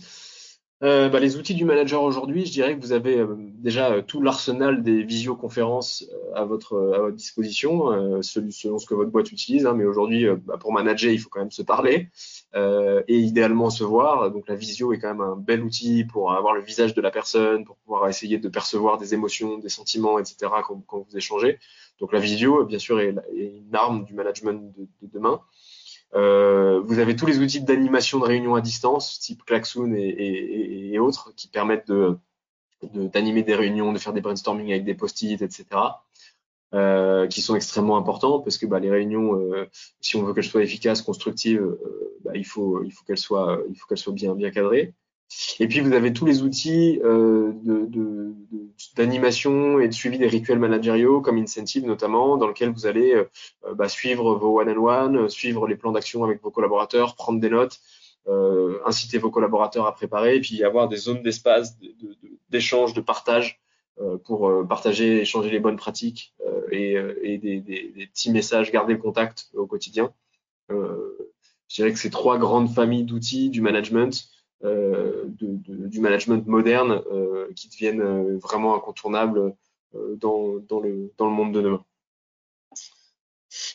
Euh, 0.82 1.10
bah, 1.10 1.20
Les 1.20 1.36
outils 1.36 1.56
du 1.56 1.66
manager 1.66 2.04
aujourd'hui, 2.04 2.46
je 2.46 2.52
dirais 2.52 2.76
que 2.76 2.82
vous 2.82 2.94
avez 2.94 3.18
euh, 3.18 3.36
déjà 3.38 3.92
euh, 3.92 4.02
tout 4.02 4.22
l'arsenal 4.22 4.82
des 4.82 5.04
visioconférences 5.04 6.06
à, 6.34 6.46
votre, 6.46 6.94
à 6.96 7.00
votre 7.00 7.16
disposition, 7.16 8.22
selon 8.22 8.80
ce 8.80 8.86
que 8.86 8.94
votre 8.94 9.12
boîte 9.12 9.32
utilise. 9.32 9.66
Hein, 9.66 9.74
mais 9.76 9.86
aujourd'hui, 9.86 10.26
bah, 10.46 10.58
pour 10.58 10.72
manager, 10.72 11.12
il 11.12 11.20
faut 11.20 11.30
quand 11.30 11.42
même 11.42 11.52
se 11.52 11.62
parler 11.62 12.10
et 12.56 13.18
idéalement 13.18 13.70
se 13.70 13.84
voir. 13.84 14.32
Donc 14.32 14.48
la 14.48 14.56
visio 14.56 14.94
est 14.94 15.00
quand 15.00 15.10
même 15.10 15.22
un 15.22 15.36
bel 15.36 15.62
outil 15.64 16.06
pour 16.06 16.32
avoir 16.32 16.54
le 16.54 16.62
visage 16.62 16.94
de 16.94 17.02
la 17.02 17.12
personne, 17.12 17.66
pour 17.66 17.76
pouvoir 17.78 18.08
essayer 18.08 18.38
de 18.38 18.50
percevoir 18.50 18.98
des 18.98 19.14
émotions, 19.14 19.58
des 19.58 19.70
sentiments, 19.70 20.20
etc. 20.20 20.52
quand, 20.64 21.06
vous 21.10 21.18
échangez. 21.18 21.60
Donc 22.00 22.14
la 22.14 22.20
visio, 22.20 22.64
bien 22.64 22.80
sûr, 22.80 23.00
est, 23.00 23.16
une 23.34 23.76
arme 23.76 24.06
du 24.06 24.14
management 24.14 24.74
de 24.76 24.88
demain. 25.14 25.42
Euh, 26.16 26.80
vous 26.82 27.00
avez 27.00 27.16
tous 27.16 27.26
les 27.26 27.40
outils 27.40 27.62
d'animation 27.62 28.20
de 28.20 28.26
réunion 28.26 28.56
à 28.56 28.62
distance, 28.62 29.20
type 29.20 29.44
Klaxoon 29.46 29.94
et, 29.94 30.00
et, 30.00 30.94
et 30.94 31.00
autres, 31.00 31.34
qui 31.36 31.48
permettent 31.48 31.88
de 31.88 32.18
d'animer 32.94 33.44
des 33.44 33.56
réunions, 33.56 33.92
de 33.92 34.00
faire 34.00 34.14
des 34.14 34.22
brainstorming 34.22 34.72
avec 34.72 34.86
des 34.86 34.96
post-it, 34.96 35.42
etc. 35.42 35.66
Euh, 36.76 37.26
qui 37.26 37.42
sont 37.42 37.56
extrêmement 37.56 37.98
importants 37.98 38.42
parce 38.42 38.60
que 38.60 38.68
bah, 38.68 38.80
les 38.80 38.92
réunions, 38.92 39.34
euh, 39.34 39.68
si 40.02 40.18
on 40.18 40.24
veut 40.24 40.36
qu'elles 40.36 40.44
soient 40.44 40.62
efficaces, 40.62 41.02
constructives, 41.02 41.62
euh, 41.62 42.16
bah, 42.24 42.34
il 42.36 42.46
faut 42.46 42.84
il 42.84 42.92
faut 42.92 43.04
qu'elles 43.06 43.18
soient 43.18 43.60
il 43.68 43.98
soient 43.98 44.14
bien 44.14 44.36
bien 44.36 44.52
cadrées. 44.52 44.94
Et 45.60 45.68
puis 45.68 45.80
vous 45.80 45.94
avez 45.94 46.12
tous 46.12 46.26
les 46.26 46.42
outils 46.42 47.00
euh, 47.04 47.52
d'animation 48.96 49.80
et 49.80 49.88
de 49.88 49.94
suivi 49.94 50.18
des 50.18 50.28
rituels 50.28 50.60
managériaux 50.60 51.22
comme 51.22 51.38
Incentive 51.38 51.86
notamment, 51.86 52.38
dans 52.38 52.48
lequel 52.48 52.72
vous 52.72 52.86
allez 52.86 53.14
euh, 53.14 53.26
bah, 53.76 53.90
suivre 53.90 54.36
vos 54.36 54.60
one-on-one, 54.60 55.30
suivre 55.30 55.68
les 55.68 55.76
plans 55.76 55.92
d'action 55.92 56.24
avec 56.24 56.42
vos 56.42 56.52
collaborateurs, 56.52 57.16
prendre 57.16 57.40
des 57.40 57.50
notes, 57.50 57.80
euh, 58.28 58.80
inciter 58.86 59.18
vos 59.18 59.32
collaborateurs 59.32 59.86
à 59.86 59.94
préparer, 59.94 60.36
et 60.36 60.42
puis 60.42 60.64
avoir 60.64 60.88
des 60.88 60.98
zones 60.98 61.22
d'espace, 61.22 61.78
d'échange, 62.50 62.94
de, 62.94 63.02
partage 63.02 63.60
euh, 64.02 64.18
pour 64.18 64.48
euh, 64.48 64.64
partager, 64.64 65.22
échanger 65.22 65.50
les 65.50 65.60
bonnes 65.60 65.78
pratiques 65.78 66.34
euh, 66.46 67.16
et, 67.24 67.38
des, 67.38 67.60
des, 67.60 68.08
petits 68.08 68.32
messages, 68.32 68.72
garder 68.72 68.94
le 68.94 69.00
contact 69.00 69.50
au 69.54 69.68
quotidien. 69.68 70.14
je 70.70 70.76
dirais 71.70 71.92
que 71.92 72.00
ces 72.00 72.10
trois 72.10 72.38
grandes 72.38 72.70
familles 72.70 73.04
d'outils 73.04 73.50
du 73.50 73.62
management 73.62 74.14
euh, 74.14 74.39
de, 74.64 75.88
du 75.88 76.00
management 76.02 76.46
moderne 76.48 77.02
euh, 77.12 77.48
qui 77.56 77.70
deviennent 77.70 78.02
euh, 78.02 78.38
vraiment 78.38 78.76
incontournables 78.76 79.56
dans, 80.18 80.58
dans, 80.68 80.80
le, 80.80 81.12
dans 81.18 81.26
le 81.26 81.32
monde 81.32 81.54
de 81.54 81.62
demain. 81.62 81.84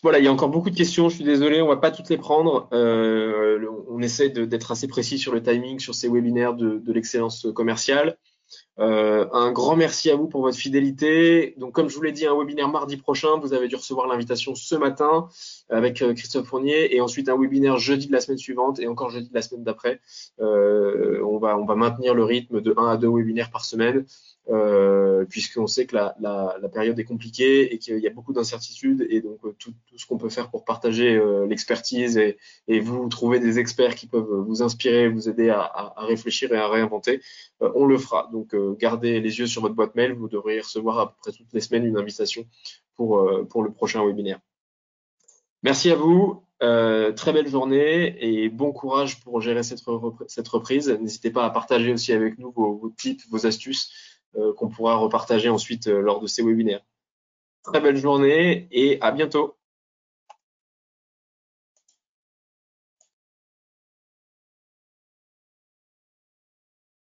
Voilà, 0.02 0.20
il 0.20 0.24
y 0.24 0.28
a 0.28 0.32
encore 0.32 0.50
beaucoup 0.50 0.70
de 0.70 0.76
questions, 0.76 1.08
je 1.08 1.16
suis 1.16 1.24
désolé, 1.24 1.60
on 1.60 1.66
va 1.66 1.76
pas 1.76 1.90
toutes 1.90 2.08
les 2.08 2.16
prendre. 2.16 2.68
Euh, 2.72 3.66
on 3.88 4.00
essaie 4.00 4.28
d'être 4.28 4.70
assez 4.70 4.86
précis 4.86 5.18
sur 5.18 5.34
le 5.34 5.42
timing, 5.42 5.80
sur 5.80 5.94
ces 5.94 6.08
webinaires 6.08 6.54
de, 6.54 6.78
de 6.78 6.92
l'excellence 6.92 7.48
commerciale. 7.54 8.16
Euh, 8.80 9.26
un 9.32 9.52
grand 9.52 9.76
merci 9.76 10.10
à 10.10 10.16
vous 10.16 10.26
pour 10.26 10.42
votre 10.42 10.58
fidélité. 10.58 11.54
Donc, 11.58 11.72
comme 11.72 11.88
je 11.88 11.94
vous 11.94 12.02
l'ai 12.02 12.12
dit, 12.12 12.26
un 12.26 12.36
webinaire 12.36 12.68
mardi 12.68 12.96
prochain. 12.96 13.38
Vous 13.38 13.52
avez 13.52 13.68
dû 13.68 13.76
recevoir 13.76 14.08
l'invitation 14.08 14.54
ce 14.54 14.74
matin 14.74 15.28
avec 15.68 16.02
euh, 16.02 16.12
Christophe 16.14 16.46
Fournier 16.46 16.94
et 16.94 17.00
ensuite 17.00 17.28
un 17.28 17.38
webinaire 17.38 17.78
jeudi 17.78 18.06
de 18.08 18.12
la 18.12 18.20
semaine 18.20 18.38
suivante 18.38 18.80
et 18.80 18.88
encore 18.88 19.10
jeudi 19.10 19.28
de 19.28 19.34
la 19.34 19.42
semaine 19.42 19.62
d'après. 19.62 20.00
Euh, 20.40 21.22
on, 21.24 21.38
va, 21.38 21.56
on 21.56 21.64
va 21.64 21.76
maintenir 21.76 22.14
le 22.14 22.24
rythme 22.24 22.60
de 22.60 22.74
1 22.76 22.86
à 22.86 22.96
2 22.96 23.08
webinaires 23.08 23.50
par 23.50 23.64
semaine 23.64 24.04
euh, 24.50 25.24
puisqu'on 25.24 25.66
sait 25.66 25.86
que 25.86 25.96
la, 25.96 26.68
période 26.70 26.98
est 26.98 27.04
compliquée 27.04 27.72
et 27.72 27.78
qu'il 27.78 27.98
y 27.98 28.06
a 28.06 28.10
beaucoup 28.10 28.34
d'incertitudes 28.34 29.06
et 29.08 29.22
donc 29.22 29.38
euh, 29.44 29.56
tout, 29.58 29.72
ce 29.96 30.04
qu'on 30.04 30.18
peut 30.18 30.28
faire 30.28 30.50
pour 30.50 30.66
partager 30.66 31.16
euh, 31.16 31.46
l'expertise 31.46 32.18
et, 32.18 32.80
vous 32.80 33.08
trouver 33.08 33.40
des 33.40 33.58
experts 33.58 33.94
qui 33.94 34.06
peuvent 34.06 34.42
vous 34.46 34.62
inspirer, 34.62 35.08
vous 35.08 35.30
aider 35.30 35.48
à, 35.48 35.94
réfléchir 35.96 36.52
et 36.52 36.58
à 36.58 36.68
réinventer, 36.68 37.22
on 37.60 37.86
le 37.86 37.96
fera. 37.96 38.28
Donc 38.32 38.54
gardez 38.78 39.20
les 39.20 39.38
yeux 39.38 39.46
sur 39.46 39.62
votre 39.62 39.74
boîte 39.74 39.94
mail, 39.94 40.12
vous 40.12 40.28
devriez 40.28 40.60
recevoir 40.60 40.98
à 40.98 41.08
peu 41.08 41.14
près 41.22 41.32
toutes 41.32 41.52
les 41.54 41.60
semaines 41.60 41.86
une 41.86 41.96
invitation 41.96 42.44
pour, 42.96 43.22
le 43.22 43.70
prochain 43.70 44.04
webinaire. 44.04 44.40
Merci 45.62 45.90
à 45.90 45.94
vous. 45.94 46.42
Très 46.60 47.32
belle 47.32 47.48
journée 47.48 48.16
et 48.20 48.48
bon 48.50 48.72
courage 48.72 49.20
pour 49.20 49.40
gérer 49.40 49.62
cette, 49.62 49.80
reprise. 49.82 50.90
N'hésitez 50.90 51.30
pas 51.30 51.46
à 51.46 51.50
partager 51.50 51.92
aussi 51.92 52.12
avec 52.12 52.38
nous 52.38 52.50
vos, 52.50 52.92
tips, 52.98 53.26
vos 53.30 53.46
astuces 53.46 54.13
qu'on 54.56 54.68
pourra 54.68 54.96
repartager 54.96 55.48
ensuite 55.48 55.86
euh, 55.86 56.00
lors 56.00 56.20
de 56.20 56.26
ces 56.26 56.42
webinaires. 56.42 56.84
Très 57.62 57.80
belle 57.80 57.96
journée 57.96 58.68
et 58.70 59.00
à 59.00 59.10
bientôt. 59.10 59.56